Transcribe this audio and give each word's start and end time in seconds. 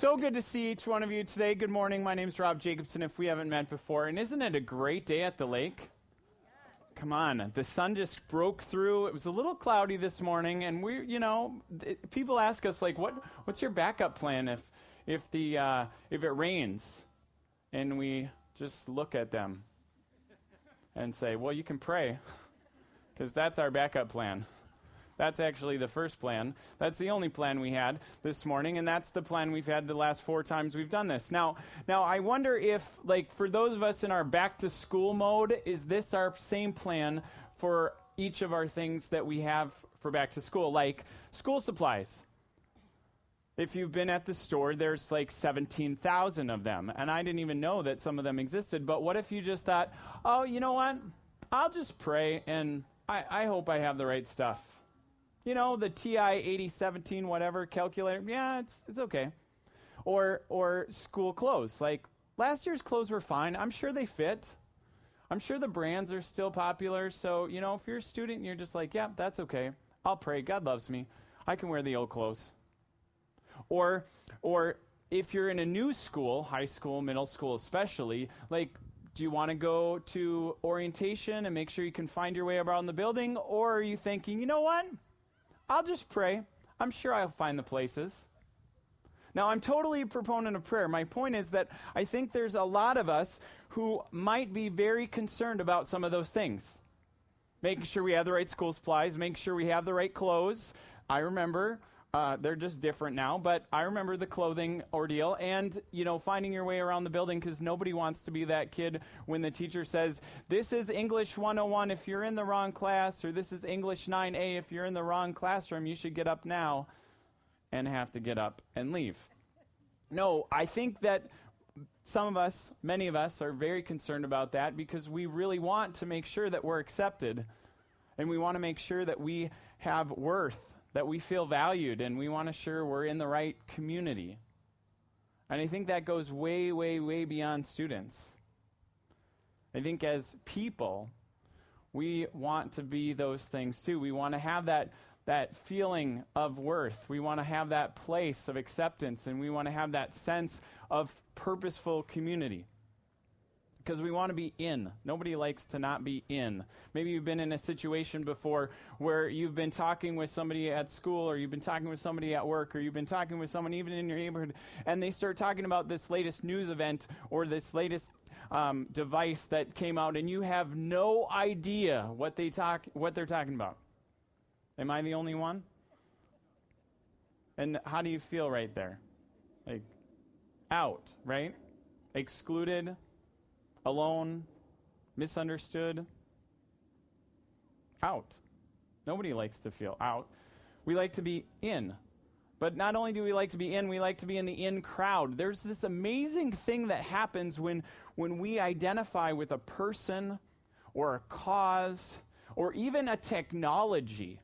So 0.00 0.16
good 0.16 0.32
to 0.32 0.40
see 0.40 0.70
each 0.70 0.86
one 0.86 1.02
of 1.02 1.12
you 1.12 1.24
today. 1.24 1.54
Good 1.54 1.68
morning. 1.68 2.02
My 2.02 2.14
name's 2.14 2.38
Rob 2.38 2.58
Jacobson, 2.58 3.02
if 3.02 3.18
we 3.18 3.26
haven't 3.26 3.50
met 3.50 3.68
before. 3.68 4.06
And 4.06 4.18
isn't 4.18 4.40
it 4.40 4.54
a 4.56 4.60
great 4.60 5.04
day 5.04 5.24
at 5.24 5.36
the 5.36 5.44
lake? 5.44 5.90
Come 6.94 7.12
on. 7.12 7.50
The 7.52 7.62
sun 7.62 7.94
just 7.94 8.26
broke 8.26 8.62
through. 8.62 9.08
It 9.08 9.12
was 9.12 9.26
a 9.26 9.30
little 9.30 9.54
cloudy 9.54 9.98
this 9.98 10.22
morning, 10.22 10.64
and 10.64 10.82
we, 10.82 11.04
you 11.04 11.18
know, 11.18 11.60
it, 11.82 12.10
people 12.10 12.40
ask 12.40 12.64
us 12.64 12.80
like, 12.80 12.96
"What? 12.96 13.12
What's 13.44 13.60
your 13.60 13.72
backup 13.72 14.18
plan 14.18 14.48
if 14.48 14.62
if 15.06 15.30
the 15.32 15.58
uh, 15.58 15.84
if 16.08 16.24
it 16.24 16.30
rains?" 16.30 17.04
And 17.74 17.98
we 17.98 18.30
just 18.58 18.88
look 18.88 19.14
at 19.14 19.30
them 19.30 19.64
and 20.96 21.14
say, 21.14 21.36
"Well, 21.36 21.52
you 21.52 21.62
can 21.62 21.76
pray, 21.76 22.18
because 23.12 23.34
that's 23.34 23.58
our 23.58 23.70
backup 23.70 24.08
plan." 24.08 24.46
That's 25.20 25.38
actually 25.38 25.76
the 25.76 25.86
first 25.86 26.18
plan. 26.18 26.54
That's 26.78 26.96
the 26.96 27.10
only 27.10 27.28
plan 27.28 27.60
we 27.60 27.72
had 27.72 28.00
this 28.22 28.46
morning, 28.46 28.78
and 28.78 28.88
that's 28.88 29.10
the 29.10 29.20
plan 29.20 29.52
we've 29.52 29.66
had 29.66 29.86
the 29.86 29.92
last 29.92 30.22
four 30.22 30.42
times 30.42 30.74
we've 30.74 30.88
done 30.88 31.08
this. 31.08 31.30
Now, 31.30 31.56
now 31.86 32.04
I 32.04 32.20
wonder 32.20 32.56
if, 32.56 32.88
like, 33.04 33.30
for 33.34 33.46
those 33.46 33.74
of 33.74 33.82
us 33.82 34.02
in 34.02 34.12
our 34.12 34.24
back 34.24 34.56
to 34.60 34.70
school 34.70 35.12
mode, 35.12 35.60
is 35.66 35.84
this 35.84 36.14
our 36.14 36.32
same 36.38 36.72
plan 36.72 37.20
for 37.56 37.92
each 38.16 38.40
of 38.40 38.54
our 38.54 38.66
things 38.66 39.10
that 39.10 39.26
we 39.26 39.42
have 39.42 39.72
for 39.98 40.10
back 40.10 40.30
to 40.30 40.40
school, 40.40 40.72
like 40.72 41.04
school 41.32 41.60
supplies? 41.60 42.22
If 43.58 43.76
you've 43.76 43.92
been 43.92 44.08
at 44.08 44.24
the 44.24 44.32
store, 44.32 44.74
there's 44.74 45.12
like 45.12 45.30
17,000 45.30 46.48
of 46.48 46.64
them. 46.64 46.90
And 46.96 47.10
I 47.10 47.22
didn't 47.22 47.40
even 47.40 47.60
know 47.60 47.82
that 47.82 48.00
some 48.00 48.18
of 48.18 48.24
them 48.24 48.38
existed. 48.38 48.86
But 48.86 49.02
what 49.02 49.16
if 49.18 49.30
you 49.30 49.42
just 49.42 49.66
thought, 49.66 49.92
oh, 50.24 50.44
you 50.44 50.60
know 50.60 50.72
what? 50.72 50.96
I'll 51.52 51.68
just 51.68 51.98
pray 51.98 52.42
and 52.46 52.84
I, 53.06 53.24
I 53.28 53.44
hope 53.44 53.68
I 53.68 53.80
have 53.80 53.98
the 53.98 54.06
right 54.06 54.26
stuff. 54.26 54.79
You 55.44 55.54
know, 55.54 55.76
the 55.76 55.88
TI 55.88 56.18
8017 56.18 57.26
whatever 57.26 57.66
calculator. 57.66 58.22
Yeah, 58.26 58.60
it's 58.60 58.84
it's 58.88 58.98
okay. 58.98 59.30
Or 60.04 60.42
or 60.48 60.86
school 60.90 61.32
clothes. 61.32 61.80
Like 61.80 62.04
last 62.36 62.66
year's 62.66 62.82
clothes 62.82 63.10
were 63.10 63.20
fine. 63.20 63.56
I'm 63.56 63.70
sure 63.70 63.92
they 63.92 64.06
fit. 64.06 64.56
I'm 65.30 65.38
sure 65.38 65.58
the 65.58 65.68
brands 65.68 66.12
are 66.12 66.22
still 66.22 66.50
popular. 66.50 67.08
So, 67.08 67.46
you 67.46 67.60
know, 67.60 67.74
if 67.74 67.82
you're 67.86 67.98
a 67.98 68.02
student 68.02 68.38
and 68.38 68.46
you're 68.46 68.56
just 68.56 68.74
like, 68.74 68.94
yeah, 68.94 69.08
that's 69.14 69.38
okay. 69.40 69.70
I'll 70.04 70.16
pray. 70.16 70.42
God 70.42 70.64
loves 70.64 70.90
me. 70.90 71.06
I 71.46 71.54
can 71.54 71.68
wear 71.68 71.82
the 71.82 71.96
old 71.96 72.10
clothes. 72.10 72.52
Or 73.68 74.06
or 74.42 74.76
if 75.10 75.32
you're 75.34 75.48
in 75.48 75.58
a 75.58 75.66
new 75.66 75.92
school, 75.92 76.42
high 76.42 76.64
school, 76.66 77.00
middle 77.00 77.26
school 77.26 77.54
especially, 77.54 78.28
like 78.50 78.76
do 79.14 79.22
you 79.22 79.30
want 79.30 79.50
to 79.50 79.54
go 79.54 79.98
to 79.98 80.56
orientation 80.62 81.46
and 81.46 81.54
make 81.54 81.68
sure 81.68 81.84
you 81.84 81.92
can 81.92 82.06
find 82.06 82.36
your 82.36 82.44
way 82.44 82.58
around 82.58 82.86
the 82.86 82.92
building? 82.92 83.36
Or 83.36 83.76
are 83.76 83.82
you 83.82 83.96
thinking, 83.96 84.40
you 84.40 84.46
know 84.46 84.60
what? 84.60 84.86
I'll 85.70 85.84
just 85.84 86.08
pray. 86.08 86.42
I'm 86.80 86.90
sure 86.90 87.14
I'll 87.14 87.28
find 87.28 87.56
the 87.56 87.62
places. 87.62 88.26
Now, 89.36 89.48
I'm 89.48 89.60
totally 89.60 90.00
a 90.00 90.06
proponent 90.06 90.56
of 90.56 90.64
prayer. 90.64 90.88
My 90.88 91.04
point 91.04 91.36
is 91.36 91.52
that 91.52 91.68
I 91.94 92.04
think 92.04 92.32
there's 92.32 92.56
a 92.56 92.64
lot 92.64 92.96
of 92.96 93.08
us 93.08 93.38
who 93.70 94.02
might 94.10 94.52
be 94.52 94.68
very 94.68 95.06
concerned 95.06 95.60
about 95.60 95.86
some 95.86 96.02
of 96.02 96.10
those 96.10 96.30
things. 96.30 96.80
Making 97.62 97.84
sure 97.84 98.02
we 98.02 98.12
have 98.12 98.26
the 98.26 98.32
right 98.32 98.50
school 98.50 98.72
supplies, 98.72 99.16
making 99.16 99.36
sure 99.36 99.54
we 99.54 99.66
have 99.66 99.84
the 99.84 99.94
right 99.94 100.12
clothes. 100.12 100.74
I 101.08 101.20
remember 101.20 101.78
uh, 102.12 102.36
they're 102.40 102.56
just 102.56 102.80
different 102.80 103.14
now, 103.14 103.38
but 103.38 103.66
I 103.72 103.82
remember 103.82 104.16
the 104.16 104.26
clothing 104.26 104.82
ordeal 104.92 105.36
and, 105.38 105.78
you 105.92 106.04
know, 106.04 106.18
finding 106.18 106.52
your 106.52 106.64
way 106.64 106.80
around 106.80 107.04
the 107.04 107.10
building 107.10 107.38
because 107.38 107.60
nobody 107.60 107.92
wants 107.92 108.22
to 108.22 108.32
be 108.32 108.44
that 108.44 108.72
kid 108.72 109.00
when 109.26 109.42
the 109.42 109.50
teacher 109.50 109.84
says, 109.84 110.20
This 110.48 110.72
is 110.72 110.90
English 110.90 111.38
101 111.38 111.92
if 111.92 112.08
you're 112.08 112.24
in 112.24 112.34
the 112.34 112.44
wrong 112.44 112.72
class, 112.72 113.24
or 113.24 113.30
this 113.30 113.52
is 113.52 113.64
English 113.64 114.08
9A 114.08 114.58
if 114.58 114.72
you're 114.72 114.86
in 114.86 114.94
the 114.94 115.04
wrong 115.04 115.32
classroom, 115.32 115.86
you 115.86 115.94
should 115.94 116.14
get 116.14 116.26
up 116.26 116.44
now 116.44 116.88
and 117.70 117.86
have 117.86 118.10
to 118.12 118.20
get 118.20 118.38
up 118.38 118.60
and 118.74 118.90
leave. 118.90 119.28
No, 120.10 120.48
I 120.50 120.66
think 120.66 121.02
that 121.02 121.28
some 122.02 122.26
of 122.26 122.36
us, 122.36 122.72
many 122.82 123.06
of 123.06 123.14
us, 123.14 123.40
are 123.40 123.52
very 123.52 123.82
concerned 123.84 124.24
about 124.24 124.50
that 124.52 124.76
because 124.76 125.08
we 125.08 125.26
really 125.26 125.60
want 125.60 125.94
to 125.96 126.06
make 126.06 126.26
sure 126.26 126.50
that 126.50 126.64
we're 126.64 126.80
accepted 126.80 127.46
and 128.18 128.28
we 128.28 128.36
want 128.36 128.56
to 128.56 128.58
make 128.58 128.80
sure 128.80 129.04
that 129.04 129.20
we 129.20 129.50
have 129.78 130.10
worth 130.10 130.58
that 130.92 131.06
we 131.06 131.18
feel 131.18 131.46
valued 131.46 132.00
and 132.00 132.18
we 132.18 132.28
want 132.28 132.48
to 132.48 132.52
sure 132.52 132.84
we're 132.84 133.04
in 133.04 133.18
the 133.18 133.26
right 133.26 133.56
community. 133.68 134.38
And 135.48 135.60
I 135.60 135.66
think 135.66 135.88
that 135.88 136.04
goes 136.04 136.32
way, 136.32 136.72
way, 136.72 137.00
way 137.00 137.24
beyond 137.24 137.66
students. 137.66 138.32
I 139.74 139.80
think 139.80 140.02
as 140.02 140.36
people, 140.44 141.10
we 141.92 142.26
want 142.32 142.72
to 142.72 142.82
be 142.82 143.12
those 143.12 143.44
things 143.44 143.82
too. 143.82 144.00
We 144.00 144.12
want 144.12 144.34
to 144.34 144.38
have 144.38 144.66
that, 144.66 144.90
that 145.26 145.56
feeling 145.56 146.24
of 146.34 146.58
worth. 146.58 147.04
We 147.08 147.20
want 147.20 147.38
to 147.40 147.44
have 147.44 147.68
that 147.70 147.96
place 147.96 148.48
of 148.48 148.56
acceptance, 148.56 149.26
and 149.26 149.38
we 149.40 149.50
want 149.50 149.66
to 149.66 149.72
have 149.72 149.92
that 149.92 150.14
sense 150.14 150.60
of 150.90 151.14
purposeful 151.34 152.02
community 152.02 152.66
because 153.82 154.00
we 154.00 154.10
want 154.10 154.30
to 154.30 154.34
be 154.34 154.52
in. 154.58 154.90
Nobody 155.04 155.36
likes 155.36 155.64
to 155.66 155.78
not 155.78 156.04
be 156.04 156.22
in. 156.28 156.64
Maybe 156.92 157.10
you've 157.10 157.24
been 157.24 157.40
in 157.40 157.52
a 157.52 157.58
situation 157.58 158.22
before 158.22 158.70
where 158.98 159.28
you've 159.28 159.54
been 159.54 159.70
talking 159.70 160.16
with 160.16 160.30
somebody 160.30 160.70
at 160.70 160.90
school, 160.90 161.28
or 161.28 161.36
you've 161.36 161.50
been 161.50 161.60
talking 161.60 161.88
with 161.88 161.98
somebody 161.98 162.34
at 162.34 162.46
work, 162.46 162.76
or 162.76 162.80
you've 162.80 162.94
been 162.94 163.06
talking 163.06 163.38
with 163.38 163.50
someone 163.50 163.72
even 163.74 163.92
in 163.92 164.08
your 164.08 164.18
neighborhood, 164.18 164.54
and 164.86 165.02
they 165.02 165.10
start 165.10 165.36
talking 165.36 165.64
about 165.64 165.88
this 165.88 166.10
latest 166.10 166.44
news 166.44 166.68
event 166.68 167.06
or 167.30 167.46
this 167.46 167.72
latest 167.72 168.10
um, 168.50 168.86
device 168.92 169.46
that 169.46 169.74
came 169.74 169.96
out, 169.96 170.16
and 170.16 170.28
you 170.28 170.42
have 170.42 170.76
no 170.76 171.26
idea 171.30 172.08
what 172.16 172.36
they 172.36 172.50
talk, 172.50 172.86
what 172.92 173.14
they're 173.14 173.26
talking 173.26 173.54
about. 173.54 173.78
Am 174.78 174.90
I 174.90 175.02
the 175.02 175.14
only 175.14 175.34
one? 175.34 175.62
And 177.56 177.78
how 177.84 178.02
do 178.02 178.10
you 178.10 178.18
feel 178.18 178.50
right 178.50 178.74
there? 178.74 178.98
Like 179.66 179.82
out, 180.70 181.02
right? 181.24 181.54
Excluded 182.14 182.96
alone, 183.84 184.44
misunderstood, 185.16 186.06
out. 188.02 188.34
Nobody 189.06 189.32
likes 189.32 189.60
to 189.60 189.70
feel 189.70 189.96
out. 190.00 190.28
We 190.84 190.94
like 190.94 191.14
to 191.14 191.22
be 191.22 191.46
in. 191.62 191.94
But 192.58 192.76
not 192.76 192.94
only 192.94 193.12
do 193.12 193.22
we 193.22 193.32
like 193.32 193.50
to 193.50 193.56
be 193.56 193.74
in, 193.74 193.88
we 193.88 194.00
like 194.00 194.18
to 194.18 194.26
be 194.26 194.36
in 194.36 194.44
the 194.44 194.64
in 194.64 194.82
crowd. 194.82 195.38
There's 195.38 195.62
this 195.62 195.82
amazing 195.82 196.52
thing 196.52 196.88
that 196.88 197.00
happens 197.00 197.58
when, 197.58 197.82
when 198.16 198.38
we 198.38 198.60
identify 198.60 199.32
with 199.32 199.50
a 199.50 199.58
person 199.58 200.38
or 200.92 201.14
a 201.14 201.20
cause 201.20 202.18
or 202.56 202.74
even 202.74 203.08
a 203.08 203.16
technology. 203.16 204.40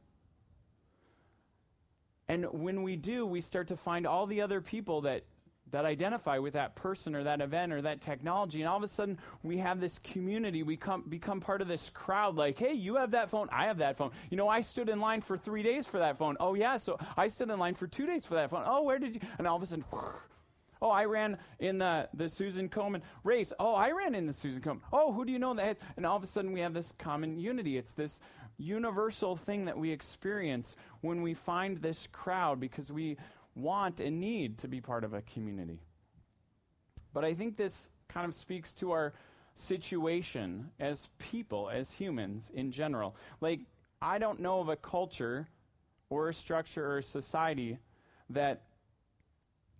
And 2.28 2.46
when 2.52 2.82
we 2.82 2.96
do, 2.96 3.26
we 3.26 3.42
start 3.42 3.68
to 3.68 3.76
find 3.76 4.06
all 4.06 4.26
the 4.26 4.40
other 4.40 4.62
people 4.62 5.02
that 5.02 5.24
that 5.72 5.84
identify 5.84 6.38
with 6.38 6.54
that 6.54 6.74
person 6.76 7.14
or 7.14 7.24
that 7.24 7.40
event 7.40 7.72
or 7.72 7.82
that 7.82 8.00
technology. 8.00 8.60
And 8.60 8.68
all 8.68 8.76
of 8.76 8.82
a 8.82 8.88
sudden, 8.88 9.18
we 9.42 9.58
have 9.58 9.80
this 9.80 9.98
community. 9.98 10.62
We 10.62 10.76
come, 10.76 11.04
become 11.08 11.40
part 11.40 11.60
of 11.60 11.68
this 11.68 11.90
crowd 11.90 12.36
like, 12.36 12.58
hey, 12.58 12.72
you 12.72 12.96
have 12.96 13.10
that 13.12 13.30
phone. 13.30 13.48
I 13.50 13.66
have 13.66 13.78
that 13.78 13.96
phone. 13.96 14.12
You 14.30 14.36
know, 14.36 14.48
I 14.48 14.60
stood 14.60 14.88
in 14.88 15.00
line 15.00 15.20
for 15.20 15.36
three 15.36 15.62
days 15.62 15.86
for 15.86 15.98
that 15.98 16.18
phone. 16.18 16.36
Oh, 16.38 16.54
yeah. 16.54 16.76
So 16.76 16.98
I 17.16 17.26
stood 17.26 17.50
in 17.50 17.58
line 17.58 17.74
for 17.74 17.86
two 17.86 18.06
days 18.06 18.24
for 18.24 18.34
that 18.34 18.50
phone. 18.50 18.62
Oh, 18.64 18.82
where 18.82 18.98
did 18.98 19.14
you? 19.16 19.20
And 19.38 19.46
all 19.46 19.56
of 19.56 19.62
a 19.62 19.66
sudden, 19.66 19.84
Oh, 20.82 20.90
I 20.90 21.06
ran 21.06 21.38
in 21.58 21.78
the, 21.78 22.08
the 22.12 22.28
Susan 22.28 22.68
Komen 22.68 23.00
race. 23.24 23.52
Oh, 23.58 23.74
I 23.74 23.92
ran 23.92 24.14
in 24.14 24.26
the 24.26 24.32
Susan 24.32 24.60
Komen. 24.60 24.80
Oh, 24.92 25.12
who 25.12 25.24
do 25.24 25.32
you 25.32 25.38
know 25.38 25.54
that? 25.54 25.78
And 25.96 26.04
all 26.04 26.16
of 26.16 26.22
a 26.22 26.26
sudden, 26.26 26.52
we 26.52 26.60
have 26.60 26.74
this 26.74 26.92
common 26.92 27.38
unity. 27.38 27.78
It's 27.78 27.94
this 27.94 28.20
universal 28.58 29.36
thing 29.36 29.66
that 29.66 29.78
we 29.78 29.90
experience 29.90 30.76
when 31.00 31.22
we 31.22 31.34
find 31.34 31.78
this 31.78 32.06
crowd 32.12 32.60
because 32.60 32.90
we 32.90 33.16
want 33.56 33.98
and 33.98 34.20
need 34.20 34.58
to 34.58 34.68
be 34.68 34.80
part 34.80 35.02
of 35.02 35.14
a 35.14 35.22
community. 35.22 35.80
But 37.12 37.24
I 37.24 37.34
think 37.34 37.56
this 37.56 37.88
kind 38.08 38.26
of 38.26 38.34
speaks 38.34 38.74
to 38.74 38.92
our 38.92 39.14
situation 39.54 40.70
as 40.78 41.08
people, 41.18 41.70
as 41.70 41.92
humans 41.92 42.52
in 42.54 42.70
general. 42.70 43.16
Like, 43.40 43.60
I 44.00 44.18
don't 44.18 44.40
know 44.40 44.60
of 44.60 44.68
a 44.68 44.76
culture 44.76 45.48
or 46.10 46.28
a 46.28 46.34
structure 46.34 46.86
or 46.86 46.98
a 46.98 47.02
society 47.02 47.78
that 48.30 48.62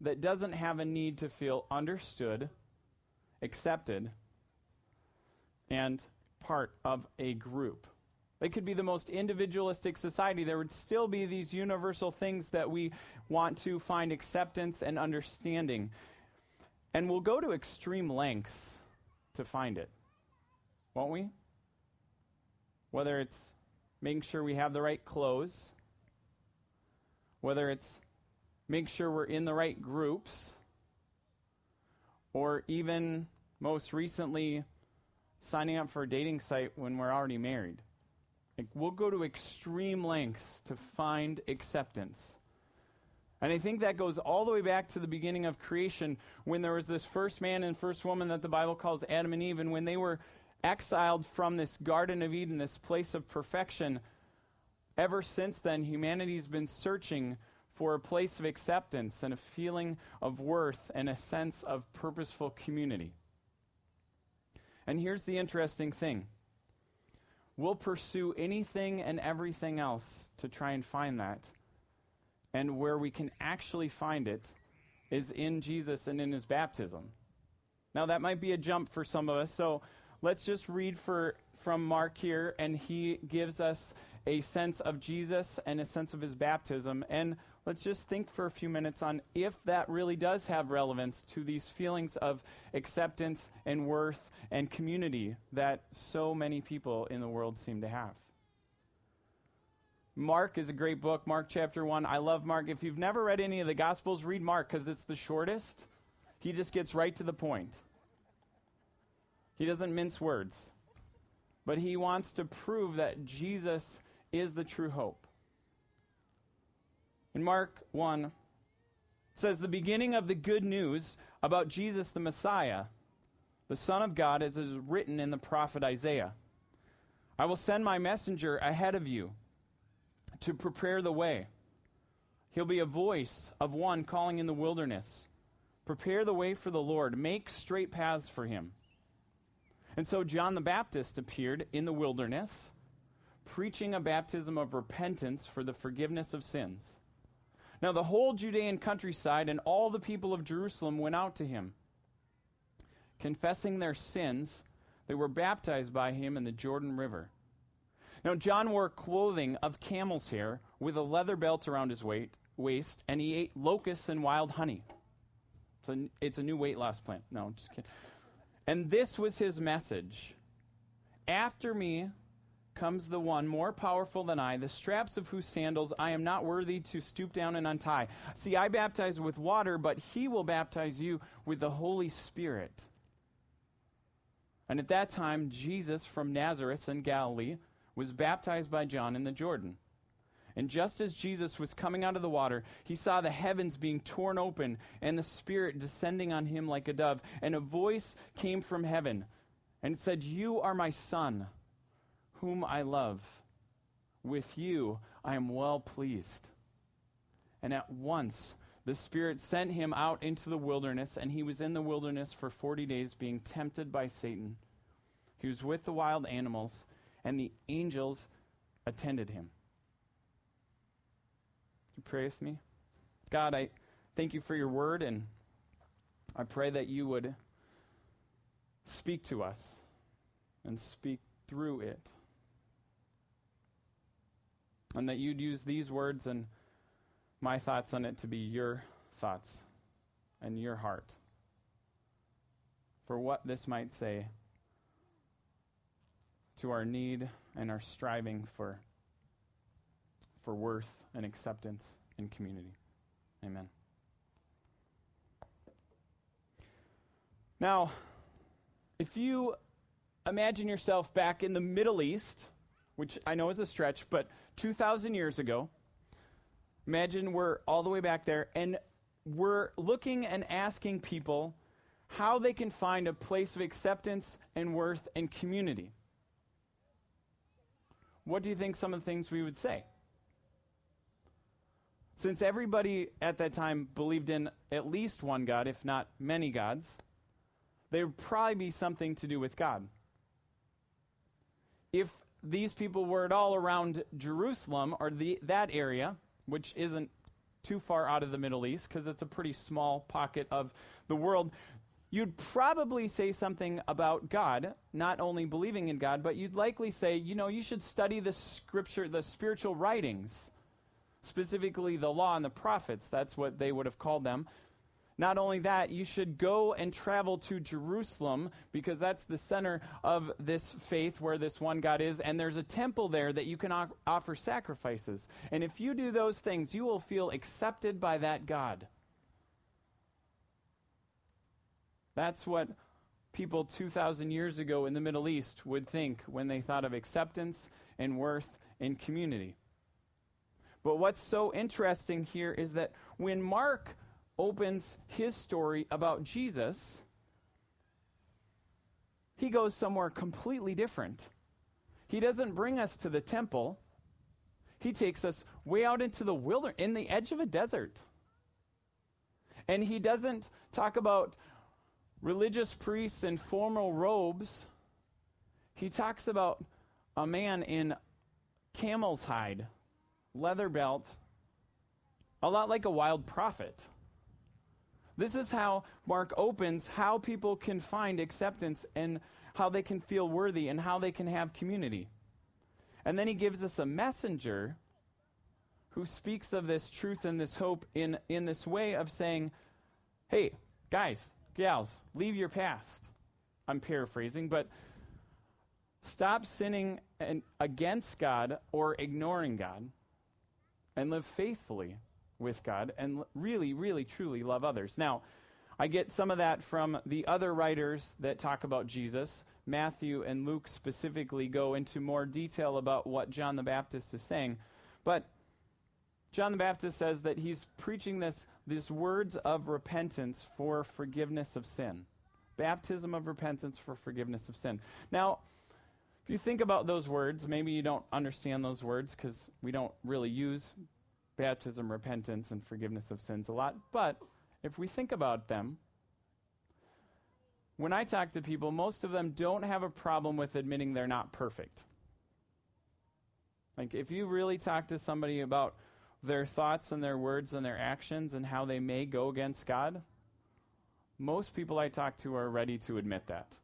that 0.00 0.20
doesn't 0.20 0.52
have 0.52 0.78
a 0.78 0.84
need 0.84 1.18
to 1.18 1.28
feel 1.28 1.64
understood, 1.70 2.50
accepted, 3.40 4.10
and 5.70 6.02
part 6.40 6.72
of 6.84 7.06
a 7.18 7.34
group. 7.34 7.86
It 8.40 8.52
could 8.52 8.64
be 8.66 8.74
the 8.74 8.82
most 8.82 9.08
individualistic 9.08 9.96
society. 9.96 10.44
There 10.44 10.58
would 10.58 10.72
still 10.72 11.08
be 11.08 11.24
these 11.24 11.54
universal 11.54 12.10
things 12.10 12.50
that 12.50 12.70
we 12.70 12.92
want 13.28 13.56
to 13.58 13.78
find 13.78 14.12
acceptance 14.12 14.82
and 14.82 14.98
understanding. 14.98 15.90
And 16.92 17.08
we'll 17.08 17.20
go 17.20 17.40
to 17.40 17.52
extreme 17.52 18.10
lengths 18.10 18.76
to 19.34 19.44
find 19.44 19.78
it, 19.78 19.88
won't 20.94 21.10
we? 21.10 21.28
Whether 22.90 23.20
it's 23.20 23.54
making 24.02 24.22
sure 24.22 24.42
we 24.42 24.54
have 24.56 24.74
the 24.74 24.82
right 24.82 25.02
clothes, 25.04 25.72
whether 27.40 27.70
it's 27.70 28.00
make 28.68 28.88
sure 28.88 29.10
we're 29.10 29.24
in 29.24 29.46
the 29.46 29.54
right 29.54 29.80
groups, 29.80 30.52
or 32.34 32.64
even 32.68 33.26
most 33.60 33.94
recently 33.94 34.64
signing 35.40 35.76
up 35.76 35.88
for 35.88 36.02
a 36.02 36.08
dating 36.08 36.40
site 36.40 36.72
when 36.76 36.98
we're 36.98 37.12
already 37.12 37.38
married. 37.38 37.80
Like 38.58 38.68
we'll 38.74 38.90
go 38.90 39.10
to 39.10 39.24
extreme 39.24 40.04
lengths 40.04 40.62
to 40.66 40.76
find 40.76 41.40
acceptance. 41.46 42.36
And 43.42 43.52
I 43.52 43.58
think 43.58 43.80
that 43.80 43.98
goes 43.98 44.18
all 44.18 44.46
the 44.46 44.52
way 44.52 44.62
back 44.62 44.88
to 44.88 44.98
the 44.98 45.06
beginning 45.06 45.44
of 45.44 45.58
creation 45.58 46.16
when 46.44 46.62
there 46.62 46.72
was 46.72 46.86
this 46.86 47.04
first 47.04 47.42
man 47.42 47.64
and 47.64 47.76
first 47.76 48.04
woman 48.04 48.28
that 48.28 48.40
the 48.40 48.48
Bible 48.48 48.74
calls 48.74 49.04
Adam 49.08 49.34
and 49.34 49.42
Eve. 49.42 49.58
And 49.58 49.70
when 49.70 49.84
they 49.84 49.98
were 49.98 50.18
exiled 50.64 51.26
from 51.26 51.56
this 51.56 51.76
Garden 51.76 52.22
of 52.22 52.32
Eden, 52.32 52.56
this 52.56 52.78
place 52.78 53.14
of 53.14 53.28
perfection, 53.28 54.00
ever 54.96 55.20
since 55.20 55.60
then, 55.60 55.84
humanity's 55.84 56.46
been 56.46 56.66
searching 56.66 57.36
for 57.74 57.92
a 57.92 58.00
place 58.00 58.40
of 58.40 58.46
acceptance 58.46 59.22
and 59.22 59.34
a 59.34 59.36
feeling 59.36 59.98
of 60.22 60.40
worth 60.40 60.90
and 60.94 61.10
a 61.10 61.16
sense 61.16 61.62
of 61.62 61.92
purposeful 61.92 62.50
community. 62.50 63.12
And 64.86 64.98
here's 64.98 65.24
the 65.24 65.36
interesting 65.36 65.92
thing 65.92 66.26
we'll 67.56 67.74
pursue 67.74 68.34
anything 68.36 69.00
and 69.02 69.18
everything 69.20 69.80
else 69.80 70.28
to 70.38 70.48
try 70.48 70.72
and 70.72 70.84
find 70.84 71.20
that. 71.20 71.40
And 72.52 72.78
where 72.78 72.98
we 72.98 73.10
can 73.10 73.30
actually 73.40 73.88
find 73.88 74.28
it 74.28 74.52
is 75.10 75.30
in 75.30 75.60
Jesus 75.60 76.06
and 76.06 76.20
in 76.20 76.32
his 76.32 76.44
baptism. 76.44 77.10
Now, 77.94 78.06
that 78.06 78.20
might 78.20 78.40
be 78.40 78.52
a 78.52 78.58
jump 78.58 78.90
for 78.90 79.04
some 79.04 79.28
of 79.28 79.36
us, 79.36 79.54
so 79.54 79.82
let's 80.20 80.44
just 80.44 80.68
read 80.68 80.98
for, 80.98 81.34
from 81.58 81.84
Mark 81.84 82.18
here, 82.18 82.54
and 82.58 82.76
he 82.76 83.18
gives 83.26 83.60
us 83.60 83.94
a 84.26 84.40
sense 84.40 84.80
of 84.80 85.00
Jesus 85.00 85.58
and 85.66 85.80
a 85.80 85.84
sense 85.84 86.12
of 86.12 86.20
his 86.20 86.34
baptism. 86.34 87.04
And 87.08 87.36
let's 87.66 87.82
just 87.82 88.08
think 88.08 88.30
for 88.30 88.46
a 88.46 88.50
few 88.50 88.68
minutes 88.68 89.02
on 89.02 89.20
if 89.34 89.54
that 89.64 89.88
really 89.88 90.16
does 90.16 90.46
have 90.46 90.70
relevance 90.70 91.22
to 91.22 91.42
these 91.42 91.68
feelings 91.68 92.16
of 92.16 92.40
acceptance 92.72 93.50
and 93.66 93.86
worth 93.86 94.30
and 94.50 94.70
community 94.70 95.34
that 95.52 95.82
so 95.92 96.32
many 96.32 96.60
people 96.60 97.06
in 97.06 97.20
the 97.20 97.28
world 97.28 97.58
seem 97.58 97.80
to 97.80 97.88
have. 97.88 98.14
Mark 100.14 100.56
is 100.56 100.70
a 100.70 100.72
great 100.72 101.02
book, 101.02 101.26
Mark 101.26 101.48
chapter 101.50 101.84
1. 101.84 102.06
I 102.06 102.18
love 102.18 102.46
Mark. 102.46 102.70
If 102.70 102.82
you've 102.82 102.96
never 102.96 103.24
read 103.24 103.40
any 103.40 103.60
of 103.60 103.66
the 103.66 103.74
Gospels, 103.74 104.24
read 104.24 104.40
Mark 104.40 104.70
because 104.70 104.88
it's 104.88 105.04
the 105.04 105.16
shortest. 105.16 105.84
He 106.38 106.52
just 106.52 106.72
gets 106.72 106.94
right 106.94 107.14
to 107.16 107.22
the 107.22 107.34
point. 107.34 107.74
He 109.58 109.66
doesn't 109.66 109.94
mince 109.94 110.20
words, 110.20 110.72
but 111.66 111.78
he 111.78 111.96
wants 111.96 112.32
to 112.34 112.44
prove 112.44 112.96
that 112.96 113.24
Jesus 113.26 114.00
is 114.32 114.54
the 114.54 114.64
true 114.64 114.90
hope. 114.90 115.26
In 117.36 117.42
Mark 117.42 117.84
1, 117.92 118.32
says 119.34 119.58
the 119.58 119.68
beginning 119.68 120.14
of 120.14 120.26
the 120.26 120.34
good 120.34 120.64
news 120.64 121.18
about 121.42 121.68
Jesus 121.68 122.10
the 122.10 122.18
Messiah, 122.18 122.84
the 123.68 123.76
Son 123.76 124.00
of 124.00 124.14
God, 124.14 124.42
as 124.42 124.56
is 124.56 124.72
written 124.72 125.20
in 125.20 125.30
the 125.30 125.36
prophet 125.36 125.84
Isaiah. 125.84 126.32
I 127.38 127.44
will 127.44 127.54
send 127.54 127.84
my 127.84 127.98
messenger 127.98 128.56
ahead 128.56 128.94
of 128.94 129.06
you 129.06 129.32
to 130.40 130.54
prepare 130.54 131.02
the 131.02 131.12
way. 131.12 131.48
He'll 132.52 132.64
be 132.64 132.78
a 132.78 132.86
voice 132.86 133.50
of 133.60 133.74
one 133.74 134.04
calling 134.04 134.38
in 134.38 134.46
the 134.46 134.54
wilderness. 134.54 135.28
Prepare 135.84 136.24
the 136.24 136.32
way 136.32 136.54
for 136.54 136.70
the 136.70 136.80
Lord, 136.80 137.18
make 137.18 137.50
straight 137.50 137.90
paths 137.90 138.30
for 138.30 138.46
him. 138.46 138.72
And 139.94 140.08
so 140.08 140.24
John 140.24 140.54
the 140.54 140.62
Baptist 140.62 141.18
appeared 141.18 141.66
in 141.70 141.84
the 141.84 141.92
wilderness, 141.92 142.70
preaching 143.44 143.92
a 143.92 144.00
baptism 144.00 144.56
of 144.56 144.72
repentance 144.72 145.46
for 145.46 145.62
the 145.62 145.74
forgiveness 145.74 146.32
of 146.32 146.42
sins. 146.42 147.00
Now, 147.82 147.92
the 147.92 148.04
whole 148.04 148.32
Judean 148.32 148.78
countryside 148.78 149.48
and 149.48 149.60
all 149.64 149.90
the 149.90 150.00
people 150.00 150.32
of 150.32 150.44
Jerusalem 150.44 150.98
went 150.98 151.14
out 151.14 151.36
to 151.36 151.46
him. 151.46 151.74
Confessing 153.20 153.78
their 153.78 153.94
sins, 153.94 154.64
they 155.06 155.14
were 155.14 155.28
baptized 155.28 155.92
by 155.92 156.12
him 156.12 156.36
in 156.36 156.44
the 156.44 156.52
Jordan 156.52 156.96
River. 156.96 157.30
Now, 158.24 158.34
John 158.34 158.70
wore 158.70 158.88
clothing 158.88 159.56
of 159.56 159.80
camel's 159.80 160.30
hair 160.30 160.60
with 160.80 160.96
a 160.96 161.02
leather 161.02 161.36
belt 161.36 161.68
around 161.68 161.90
his 161.90 162.02
weight, 162.02 162.34
waist, 162.56 163.04
and 163.06 163.20
he 163.20 163.34
ate 163.34 163.56
locusts 163.56 164.08
and 164.08 164.22
wild 164.22 164.52
honey. 164.52 164.82
It's 165.80 165.88
a, 165.88 166.08
it's 166.20 166.38
a 166.38 166.42
new 166.42 166.56
weight 166.56 166.78
loss 166.78 166.98
plan. 166.98 167.22
No, 167.30 167.46
I'm 167.46 167.54
just 167.54 167.70
kidding. 167.70 167.84
And 168.66 168.90
this 168.90 169.18
was 169.18 169.38
his 169.38 169.60
message 169.60 170.34
After 171.28 171.72
me 171.72 172.10
comes 172.76 173.08
the 173.08 173.18
one 173.18 173.48
more 173.48 173.72
powerful 173.72 174.22
than 174.22 174.38
I, 174.38 174.56
the 174.56 174.68
straps 174.68 175.16
of 175.16 175.28
whose 175.28 175.46
sandals 175.46 175.92
I 175.98 176.10
am 176.10 176.22
not 176.22 176.44
worthy 176.44 176.78
to 176.80 177.00
stoop 177.00 177.32
down 177.32 177.56
and 177.56 177.66
untie. 177.66 178.08
See, 178.34 178.54
I 178.54 178.68
baptize 178.68 179.18
with 179.18 179.38
water, 179.38 179.78
but 179.78 179.98
he 179.98 180.28
will 180.28 180.44
baptize 180.44 181.00
you 181.00 181.20
with 181.44 181.58
the 181.58 181.70
Holy 181.70 182.08
Spirit. 182.08 182.84
And 184.68 184.78
at 184.78 184.88
that 184.88 185.10
time, 185.10 185.50
Jesus 185.50 186.04
from 186.04 186.32
Nazareth 186.32 186.88
in 186.88 187.02
Galilee 187.02 187.56
was 187.94 188.12
baptized 188.12 188.70
by 188.70 188.84
John 188.84 189.16
in 189.16 189.24
the 189.24 189.32
Jordan. 189.32 189.76
And 190.56 190.70
just 190.70 191.00
as 191.00 191.12
Jesus 191.12 191.58
was 191.58 191.74
coming 191.74 192.02
out 192.02 192.16
of 192.16 192.22
the 192.22 192.30
water, 192.30 192.64
he 192.82 192.94
saw 192.94 193.20
the 193.20 193.30
heavens 193.30 193.76
being 193.76 194.00
torn 194.00 194.38
open 194.38 194.78
and 195.02 195.18
the 195.18 195.22
Spirit 195.22 195.78
descending 195.78 196.32
on 196.32 196.46
him 196.46 196.66
like 196.66 196.88
a 196.88 196.94
dove. 196.94 197.20
And 197.42 197.54
a 197.54 197.60
voice 197.60 198.16
came 198.34 198.62
from 198.62 198.84
heaven 198.84 199.26
and 199.82 199.98
said, 199.98 200.24
You 200.24 200.60
are 200.60 200.74
my 200.74 200.90
Son, 200.90 201.46
whom 202.40 202.64
I 202.64 202.82
love. 202.82 203.20
With 204.22 204.58
you 204.58 204.98
I 205.24 205.34
am 205.34 205.48
well 205.48 205.80
pleased. 205.80 206.48
And 207.62 207.72
at 207.72 207.90
once 207.90 208.54
the 208.84 208.94
Spirit 208.94 209.40
sent 209.40 209.72
him 209.72 209.92
out 209.94 210.22
into 210.22 210.48
the 210.48 210.58
wilderness, 210.58 211.16
and 211.16 211.32
he 211.32 211.42
was 211.42 211.60
in 211.60 211.72
the 211.72 211.82
wilderness 211.82 212.32
for 212.32 212.50
40 212.50 212.86
days, 212.86 213.14
being 213.14 213.40
tempted 213.40 213.90
by 213.90 214.06
Satan. 214.06 214.56
He 215.38 215.48
was 215.48 215.64
with 215.64 215.84
the 215.84 215.92
wild 215.92 216.24
animals 216.26 216.84
and 217.26 217.40
the 217.40 217.50
angels 217.68 218.28
attended 218.86 219.30
him. 219.30 219.50
You 221.96 222.04
pray 222.04 222.22
with 222.22 222.40
me? 222.40 222.60
God, 223.30 223.52
I 223.52 223.70
thank 224.14 224.32
you 224.32 224.40
for 224.40 224.54
your 224.54 224.68
word, 224.68 225.02
and 225.02 225.26
I 226.36 226.44
pray 226.44 226.70
that 226.70 226.86
you 226.86 227.08
would 227.08 227.34
speak 228.84 229.24
to 229.24 229.42
us 229.42 229.74
and 230.64 230.78
speak 230.78 231.18
through 231.48 231.80
it. 231.80 232.12
And 234.94 235.08
that 235.08 235.18
you'd 235.18 235.40
use 235.40 235.64
these 235.64 235.90
words 235.90 236.26
and 236.26 236.46
my 237.40 237.58
thoughts 237.58 237.92
on 237.92 238.04
it 238.04 238.18
to 238.18 238.26
be 238.26 238.38
your 238.38 238.82
thoughts 239.18 239.60
and 240.40 240.60
your 240.60 240.76
heart 240.76 241.14
for 243.06 243.18
what 243.18 243.46
this 243.46 243.68
might 243.68 243.92
say 243.92 244.26
to 246.58 246.70
our 246.70 246.84
need 246.84 247.28
and 247.56 247.70
our 247.70 247.80
striving 247.80 248.46
for, 248.56 248.80
for 250.44 250.54
worth 250.54 250.90
and 251.14 251.24
acceptance 251.24 251.96
in 252.18 252.28
community. 252.28 252.74
Amen. 253.44 253.68
Now, 257.60 257.90
if 258.98 259.16
you 259.16 259.54
imagine 260.26 260.68
yourself 260.68 261.12
back 261.14 261.42
in 261.42 261.52
the 261.52 261.60
Middle 261.60 262.02
East, 262.02 262.48
which 262.96 263.18
I 263.26 263.34
know 263.34 263.50
is 263.50 263.58
a 263.58 263.66
stretch, 263.66 264.08
but 264.10 264.28
2,000 264.56 265.14
years 265.14 265.38
ago, 265.38 265.68
imagine 266.86 267.32
we're 267.32 267.58
all 267.66 267.82
the 267.82 267.90
way 267.90 268.00
back 268.00 268.24
there, 268.24 268.48
and 268.54 268.78
we're 269.24 269.70
looking 269.76 270.26
and 270.26 270.50
asking 270.50 271.00
people 271.00 271.54
how 272.08 272.38
they 272.38 272.52
can 272.52 272.70
find 272.70 273.08
a 273.08 273.12
place 273.12 273.56
of 273.56 273.62
acceptance 273.62 274.38
and 274.54 274.74
worth 274.74 275.08
and 275.16 275.30
community 275.30 275.92
what 278.26 278.42
do 278.42 278.50
you 278.50 278.56
think 278.56 278.76
some 278.76 278.92
of 278.92 279.00
the 279.00 279.04
things 279.04 279.30
we 279.30 279.42
would 279.42 279.56
say? 279.56 279.84
Since 282.16 282.42
everybody 282.42 283.08
at 283.22 283.38
that 283.38 283.52
time 283.52 283.88
believed 283.94 284.30
in 284.30 284.50
at 284.72 284.86
least 284.86 285.22
one 285.22 285.44
God, 285.44 285.68
if 285.68 285.84
not 285.84 286.08
many 286.18 286.50
gods, 286.50 286.98
there 287.90 288.06
would 288.06 288.16
probably 288.16 288.56
be 288.56 288.70
something 288.70 289.14
to 289.16 289.28
do 289.28 289.38
with 289.38 289.56
God. 289.56 289.86
If 291.92 292.10
these 292.42 292.72
people 292.72 293.04
were 293.04 293.24
at 293.24 293.32
all 293.32 293.54
around 293.54 294.02
Jerusalem 294.16 294.94
or 295.00 295.10
the, 295.10 295.38
that 295.42 295.70
area, 295.72 296.16
which 296.46 296.72
isn't 296.76 297.10
too 297.62 297.80
far 297.80 298.08
out 298.08 298.22
of 298.22 298.30
the 298.30 298.38
Middle 298.38 298.64
East 298.64 298.88
because 298.88 299.06
it's 299.06 299.22
a 299.22 299.26
pretty 299.26 299.52
small 299.52 300.00
pocket 300.00 300.46
of 300.50 300.70
the 301.08 301.16
world, 301.16 301.50
you'd 302.10 302.36
probably 302.36 303.08
say 303.08 303.32
something 303.32 303.80
about 303.88 304.28
God, 304.28 304.74
not 304.92 305.20
only 305.20 305.44
believing 305.44 305.88
in 305.88 305.98
God, 305.98 306.22
but 306.22 306.36
you'd 306.36 306.54
likely 306.54 306.90
say, 306.92 307.16
you 307.16 307.34
know, 307.34 307.48
you 307.48 307.62
should 307.62 307.82
study 307.82 308.20
the 308.20 308.32
scripture, 308.32 309.08
the 309.08 309.22
spiritual 309.22 309.74
writings, 309.74 310.52
specifically 311.22 311.96
the 311.96 312.12
law 312.12 312.36
and 312.36 312.44
the 312.44 312.50
prophets. 312.50 313.08
That's 313.08 313.36
what 313.36 313.58
they 313.58 313.72
would 313.72 313.86
have 313.86 313.98
called 313.98 314.22
them. 314.22 314.46
Not 315.18 315.38
only 315.38 315.60
that, 315.60 315.90
you 315.90 316.04
should 316.04 316.36
go 316.36 316.74
and 316.74 316.92
travel 316.92 317.38
to 317.38 317.58
Jerusalem 317.58 318.50
because 318.72 318.98
that's 318.98 319.24
the 319.24 319.38
center 319.38 319.80
of 320.04 320.30
this 320.38 320.72
faith 320.72 321.20
where 321.22 321.38
this 321.38 321.58
one 321.58 321.80
God 321.80 322.02
is. 322.02 322.20
And 322.20 322.38
there's 322.38 322.58
a 322.58 322.62
temple 322.62 323.08
there 323.08 323.32
that 323.32 323.46
you 323.46 323.56
can 323.56 323.72
o- 323.72 323.88
offer 324.06 324.34
sacrifices. 324.34 325.26
And 325.50 325.64
if 325.64 325.80
you 325.80 325.94
do 325.94 326.10
those 326.10 326.40
things, 326.40 326.74
you 326.74 326.84
will 326.84 327.00
feel 327.00 327.30
accepted 327.30 327.98
by 327.98 328.18
that 328.18 328.44
God. 328.44 328.88
That's 332.14 332.46
what 332.46 332.68
people 333.32 333.64
2,000 333.64 334.30
years 334.30 334.58
ago 334.58 334.84
in 334.84 334.92
the 334.92 335.00
Middle 335.00 335.28
East 335.28 335.64
would 335.64 335.88
think 335.88 336.22
when 336.26 336.48
they 336.48 336.60
thought 336.60 336.84
of 336.84 336.92
acceptance 336.92 337.70
and 337.98 338.18
worth 338.18 338.58
and 338.80 338.98
community. 338.98 339.56
But 340.82 340.98
what's 340.98 341.22
so 341.22 341.52
interesting 341.54 342.24
here 342.24 342.52
is 342.52 342.74
that 342.74 342.92
when 343.16 343.42
Mark 343.42 343.96
opens 344.38 344.98
his 345.06 345.34
story 345.34 345.86
about 345.90 346.22
Jesus, 346.22 347.02
he 349.36 349.50
goes 349.50 349.74
somewhere 349.74 350.10
completely 350.10 350.74
different. 350.74 351.28
He 352.08 352.20
doesn't 352.20 352.54
bring 352.54 352.78
us 352.78 352.96
to 352.98 353.08
the 353.08 353.20
temple. 353.20 353.78
He 354.78 354.92
takes 354.92 355.24
us 355.24 355.44
way 355.64 355.84
out 355.84 356.00
into 356.00 356.24
the 356.24 356.34
wilderness, 356.34 356.76
in 356.78 356.94
the 356.94 357.08
edge 357.08 357.32
of 357.32 357.40
a 357.40 357.46
desert. 357.46 358.02
And 359.68 359.82
he 359.82 359.98
doesn't 359.98 360.48
talk 360.72 360.96
about 360.96 361.34
religious 362.22 362.72
priests 362.72 363.24
in 363.24 363.36
formal 363.36 363.92
robes. 363.92 364.66
He 365.74 365.88
talks 365.88 366.28
about 366.28 366.64
a 367.16 367.26
man 367.26 367.62
in 367.62 367.94
camel's 368.72 369.24
hide, 369.24 369.66
leather 370.34 370.68
belt, 370.68 371.16
a 372.42 372.48
lot 372.48 372.68
like 372.68 372.84
a 372.84 372.90
wild 372.90 373.26
prophet. 373.26 373.86
This 375.16 375.34
is 375.34 375.50
how 375.50 375.84
Mark 376.06 376.32
opens 376.36 376.88
how 376.88 377.18
people 377.18 377.56
can 377.56 377.80
find 377.80 378.20
acceptance 378.20 378.84
and 378.94 379.20
how 379.54 379.70
they 379.70 379.82
can 379.82 380.00
feel 380.00 380.28
worthy 380.28 380.68
and 380.68 380.80
how 380.80 380.98
they 380.98 381.12
can 381.12 381.26
have 381.26 381.52
community. 381.54 382.08
And 383.04 383.18
then 383.18 383.26
he 383.26 383.34
gives 383.34 383.64
us 383.64 383.78
a 383.78 383.86
messenger 383.86 384.76
who 385.90 386.04
speaks 386.04 386.52
of 386.52 386.66
this 386.66 386.90
truth 386.90 387.24
and 387.24 387.40
this 387.40 387.56
hope 387.56 387.86
in, 387.94 388.18
in 388.28 388.44
this 388.44 388.66
way 388.66 388.94
of 388.94 389.10
saying, 389.10 389.50
hey, 390.28 390.50
guys, 390.90 391.32
gals, 391.54 392.02
leave 392.14 392.36
your 392.36 392.50
past. 392.50 393.08
I'm 393.66 393.80
paraphrasing, 393.80 394.48
but 394.48 394.68
stop 396.02 396.44
sinning 396.44 397.00
and, 397.18 397.42
against 397.58 398.18
God 398.18 398.58
or 398.72 398.94
ignoring 398.98 399.56
God 399.56 399.88
and 400.96 401.08
live 401.08 401.24
faithfully 401.24 401.96
with 402.38 402.62
God 402.62 402.92
and 402.98 403.22
really, 403.34 403.74
really, 403.74 404.04
truly 404.04 404.42
love 404.42 404.64
others. 404.64 404.98
Now, 404.98 405.22
I 405.78 405.88
get 405.88 406.10
some 406.10 406.30
of 406.30 406.38
that 406.38 406.62
from 406.62 406.98
the 407.04 407.26
other 407.26 407.52
writers 407.52 408.16
that 408.20 408.38
talk 408.38 408.64
about 408.64 408.86
Jesus. 408.86 409.44
Matthew 409.66 410.22
and 410.22 410.46
Luke 410.46 410.68
specifically 410.68 411.48
go 411.48 411.74
into 411.74 412.00
more 412.00 412.24
detail 412.24 412.78
about 412.78 413.06
what 413.06 413.28
John 413.28 413.56
the 413.56 413.62
Baptist 413.62 414.14
is 414.14 414.22
saying. 414.22 414.56
But 415.04 415.26
John 416.32 416.52
the 416.52 416.58
Baptist 416.58 416.98
says 416.98 417.22
that 417.22 417.38
he's 417.38 417.66
preaching 417.76 418.20
this, 418.20 418.46
these 418.66 418.90
words 418.90 419.36
of 419.36 419.68
repentance 419.68 420.46
for 420.56 420.82
forgiveness 420.82 421.56
of 421.56 421.66
sin. 421.66 422.06
Baptism 422.56 423.14
of 423.14 423.26
repentance 423.26 423.78
for 423.78 423.94
forgiveness 423.94 424.48
of 424.48 424.56
sin. 424.56 424.80
Now, 425.12 425.40
if 426.24 426.30
you 426.30 426.38
think 426.38 426.60
about 426.60 426.86
those 426.86 427.08
words, 427.08 427.46
maybe 427.46 427.72
you 427.72 427.82
don't 427.82 428.04
understand 428.12 428.64
those 428.64 428.82
words 428.82 429.14
because 429.14 429.50
we 429.62 429.72
don't 429.72 429.92
really 430.04 430.30
use 430.30 430.74
baptism, 431.36 431.90
repentance, 431.90 432.50
and 432.50 432.64
forgiveness 432.64 433.10
of 433.10 433.20
sins 433.20 433.48
a 433.48 433.52
lot. 433.52 433.76
But 433.92 434.16
if 434.62 434.78
we 434.78 434.86
think 434.86 435.12
about 435.12 435.48
them, 435.48 435.78
when 437.76 437.92
I 437.92 438.04
talk 438.04 438.32
to 438.32 438.42
people, 438.42 438.70
most 438.70 439.04
of 439.04 439.10
them 439.10 439.30
don't 439.30 439.64
have 439.64 439.82
a 439.82 439.90
problem 439.90 440.36
with 440.36 440.56
admitting 440.56 440.94
they're 440.94 441.06
not 441.06 441.32
perfect. 441.32 441.84
Like, 443.76 443.94
if 443.94 444.10
you 444.10 444.26
really 444.26 444.56
talk 444.56 444.88
to 444.88 444.98
somebody 444.98 445.40
about 445.40 445.74
their 446.22 446.46
thoughts 446.46 446.92
and 446.92 447.04
their 447.04 447.18
words 447.18 447.52
and 447.52 447.64
their 447.64 447.78
actions 447.78 448.32
and 448.32 448.46
how 448.46 448.64
they 448.64 448.80
may 448.80 449.04
go 449.04 449.28
against 449.28 449.66
God, 449.66 450.02
most 451.18 451.54
people 451.54 451.78
I 451.78 451.88
talk 451.88 452.16
to 452.18 452.34
are 452.34 452.48
ready 452.48 452.78
to 452.78 452.96
admit 452.96 453.26
that. 453.26 453.58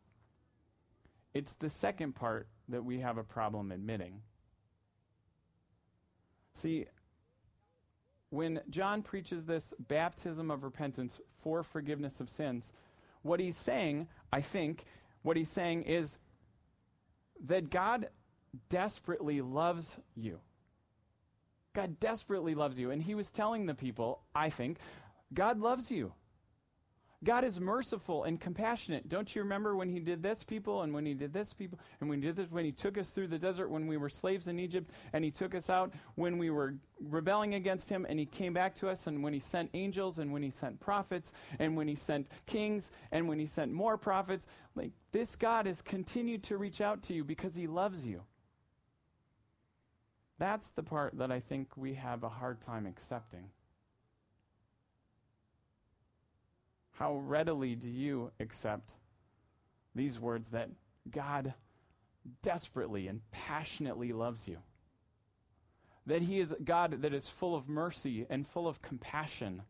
It's 1.33 1.55
the 1.55 1.71
second 1.71 2.15
part 2.15 2.47
that 2.69 2.85
we 2.85 3.01
have 3.01 3.17
a 3.17 3.25
problem 3.25 3.73
admitting. 3.73 4.21
See, 6.55 6.87
when 8.33 8.63
John 8.71 9.03
preaches 9.03 9.45
this 9.45 9.75
baptism 9.79 10.51
of 10.51 10.65
repentance 10.65 11.21
for 11.43 11.63
forgiveness 11.63 12.19
of 12.19 12.31
sins, 12.31 12.73
what 13.21 13.41
he's 13.41 13.59
saying, 13.59 14.09
I 14.33 14.41
think, 14.41 14.87
what 15.21 15.37
he's 15.37 15.51
saying 15.51 15.83
is 15.83 16.17
that 17.45 17.69
God 17.69 18.09
desperately 18.71 19.43
loves 19.43 19.99
you. 20.15 20.41
God 21.75 22.01
desperately 22.01 22.55
loves 22.55 22.81
you. 22.81 22.91
And 22.91 23.03
he 23.03 23.15
was 23.15 23.31
telling 23.31 23.67
the 23.67 23.75
people, 23.75 24.23
I 24.35 24.49
think, 24.49 24.79
God 25.35 25.61
loves 25.61 25.91
you. 25.91 26.15
God 27.25 27.45
is 27.45 27.61
merciful 27.61 28.25
and 28.25 28.41
compassionate. 28.41 29.09
Don't 29.09 29.35
you 29.35 29.43
remember 29.43 29.77
when 29.77 29.89
he 29.89 30.01
did 30.01 30.23
this 30.23 30.43
people 30.43 30.83
and 30.83 30.93
when 30.93 31.07
he 31.07 31.15
did 31.15 31.33
this 31.33 31.53
people 31.53 31.79
and 32.01 32.11
when 32.11 32.21
he 32.21 32.27
did 32.27 32.37
this 32.37 32.51
when 32.51 32.65
he 32.65 32.73
took 32.73 32.99
us 32.99 33.11
through 33.11 33.29
the 33.29 33.39
desert 33.39 33.71
when 33.71 33.87
we 33.87 33.97
were 33.97 34.09
slaves 34.09 34.49
in 34.49 34.59
Egypt 34.59 34.91
and 35.13 35.25
he 35.25 35.31
took 35.31 35.55
us 35.55 35.71
out 35.71 35.93
when 36.17 36.37
we 36.37 36.51
were 36.51 36.75
rebelling 37.01 37.55
against 37.55 37.89
him 37.89 38.05
and 38.09 38.19
he 38.19 38.27
came 38.27 38.53
back 38.53 38.75
to 38.75 38.89
us 38.89 39.07
and 39.07 39.23
when 39.23 39.33
he 39.33 39.39
sent 39.39 39.71
angels 39.73 40.19
and 40.19 40.33
when 40.33 40.43
he 40.43 40.51
sent 40.51 40.81
prophets 40.81 41.33
and 41.61 41.77
when 41.77 41.87
he 41.87 41.95
sent 41.95 42.29
kings 42.47 42.91
and 43.13 43.29
when 43.29 43.39
he 43.39 43.47
sent 43.47 43.73
more 43.73 43.97
prophets 43.97 44.47
like 44.75 44.91
this 45.13 45.37
God 45.37 45.67
has 45.67 45.81
continued 45.81 46.43
to 46.45 46.57
reach 46.57 46.81
out 46.81 47.03
to 47.05 47.15
you 47.15 47.23
because 47.23 47.55
he 47.55 47.69
loves 47.69 48.05
you. 48.05 48.23
That's 50.39 50.71
the 50.71 50.83
part 50.83 51.19
that 51.19 51.31
I 51.31 51.39
think 51.39 51.77
we 51.77 51.95
have 51.95 52.25
a 52.25 52.29
hard 52.29 52.61
time 52.61 52.85
accepting. 52.85 53.51
How 57.03 57.17
readily 57.17 57.75
do 57.75 57.91
you 57.91 58.31
accept 58.39 58.93
these 59.93 60.21
words 60.21 60.51
that 60.51 60.69
God 61.11 61.53
desperately 62.43 63.09
and 63.09 63.23
passionately 63.33 64.13
loves 64.13 64.47
you? 64.47 64.59
That 66.07 66.23
He 66.23 66.39
is 66.39 66.53
a 66.53 66.63
God 66.63 67.03
that 67.03 67.13
is 67.13 67.29
full 67.29 67.57
of 67.57 67.69
mercy 67.69 68.25
and 68.31 68.47
full 68.47 68.69
of 68.69 68.83
compassion. 68.83 69.63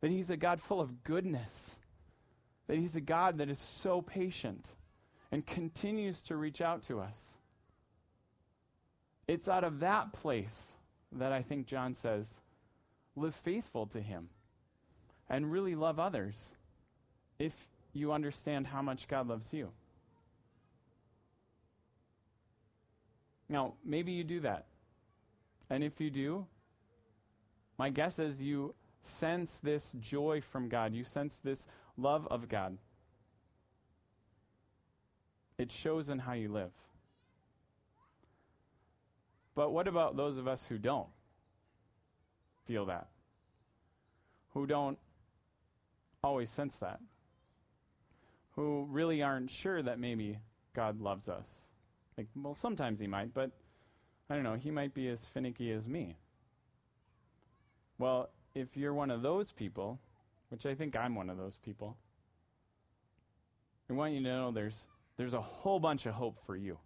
That 0.00 0.10
He's 0.10 0.28
a 0.28 0.36
God 0.36 0.60
full 0.60 0.80
of 0.80 1.04
goodness. 1.04 1.78
That 2.66 2.78
He's 2.78 2.96
a 2.96 3.00
God 3.00 3.38
that 3.38 3.48
is 3.48 3.60
so 3.60 4.02
patient 4.02 4.72
and 5.30 5.46
continues 5.46 6.20
to 6.22 6.34
reach 6.34 6.60
out 6.60 6.82
to 6.82 6.98
us. 6.98 7.38
It's 9.28 9.48
out 9.48 9.62
of 9.62 9.78
that 9.78 10.12
place 10.12 10.74
that 11.12 11.30
I 11.30 11.42
think 11.42 11.68
John 11.68 11.94
says, 11.94 12.40
live 13.14 13.36
faithful 13.36 13.86
to 13.86 14.00
Him 14.00 14.30
and 15.30 15.50
really 15.50 15.76
love 15.76 16.00
others 16.00 16.54
if 17.38 17.68
you 17.92 18.12
understand 18.12 18.66
how 18.66 18.82
much 18.82 19.08
God 19.08 19.28
loves 19.28 19.54
you. 19.54 19.70
Now, 23.48 23.74
maybe 23.84 24.12
you 24.12 24.24
do 24.24 24.40
that. 24.40 24.66
And 25.70 25.82
if 25.82 26.00
you 26.00 26.10
do, 26.10 26.46
my 27.78 27.90
guess 27.90 28.18
is 28.18 28.42
you 28.42 28.74
sense 29.02 29.58
this 29.58 29.94
joy 30.00 30.40
from 30.40 30.68
God. 30.68 30.92
You 30.92 31.04
sense 31.04 31.38
this 31.38 31.66
love 31.96 32.26
of 32.30 32.48
God. 32.48 32.76
It 35.58 35.70
shows 35.70 36.08
in 36.08 36.20
how 36.20 36.32
you 36.32 36.48
live. 36.48 36.72
But 39.54 39.72
what 39.72 39.88
about 39.88 40.16
those 40.16 40.38
of 40.38 40.48
us 40.48 40.66
who 40.66 40.78
don't 40.78 41.08
feel 42.66 42.86
that? 42.86 43.08
Who 44.54 44.66
don't 44.66 44.98
always 46.22 46.50
sense 46.50 46.76
that, 46.78 47.00
who 48.52 48.86
really 48.90 49.22
aren't 49.22 49.50
sure 49.50 49.82
that 49.82 49.98
maybe 49.98 50.38
God 50.74 51.00
loves 51.00 51.28
us. 51.28 51.48
Like, 52.18 52.26
well, 52.36 52.54
sometimes 52.54 53.00
he 53.00 53.06
might, 53.06 53.32
but 53.32 53.50
I 54.28 54.34
don't 54.34 54.44
know, 54.44 54.54
he 54.54 54.70
might 54.70 54.92
be 54.92 55.08
as 55.08 55.24
finicky 55.24 55.72
as 55.72 55.88
me. 55.88 56.16
Well, 57.98 58.30
if 58.54 58.76
you're 58.76 58.94
one 58.94 59.10
of 59.10 59.22
those 59.22 59.50
people, 59.50 59.98
which 60.50 60.66
I 60.66 60.74
think 60.74 60.96
I'm 60.96 61.14
one 61.14 61.30
of 61.30 61.38
those 61.38 61.56
people, 61.56 61.96
I 63.88 63.94
want 63.94 64.12
you 64.12 64.20
to 64.20 64.24
know 64.24 64.50
there's, 64.50 64.88
there's 65.16 65.34
a 65.34 65.40
whole 65.40 65.80
bunch 65.80 66.06
of 66.06 66.14
hope 66.14 66.38
for 66.46 66.56
you. 66.56 66.78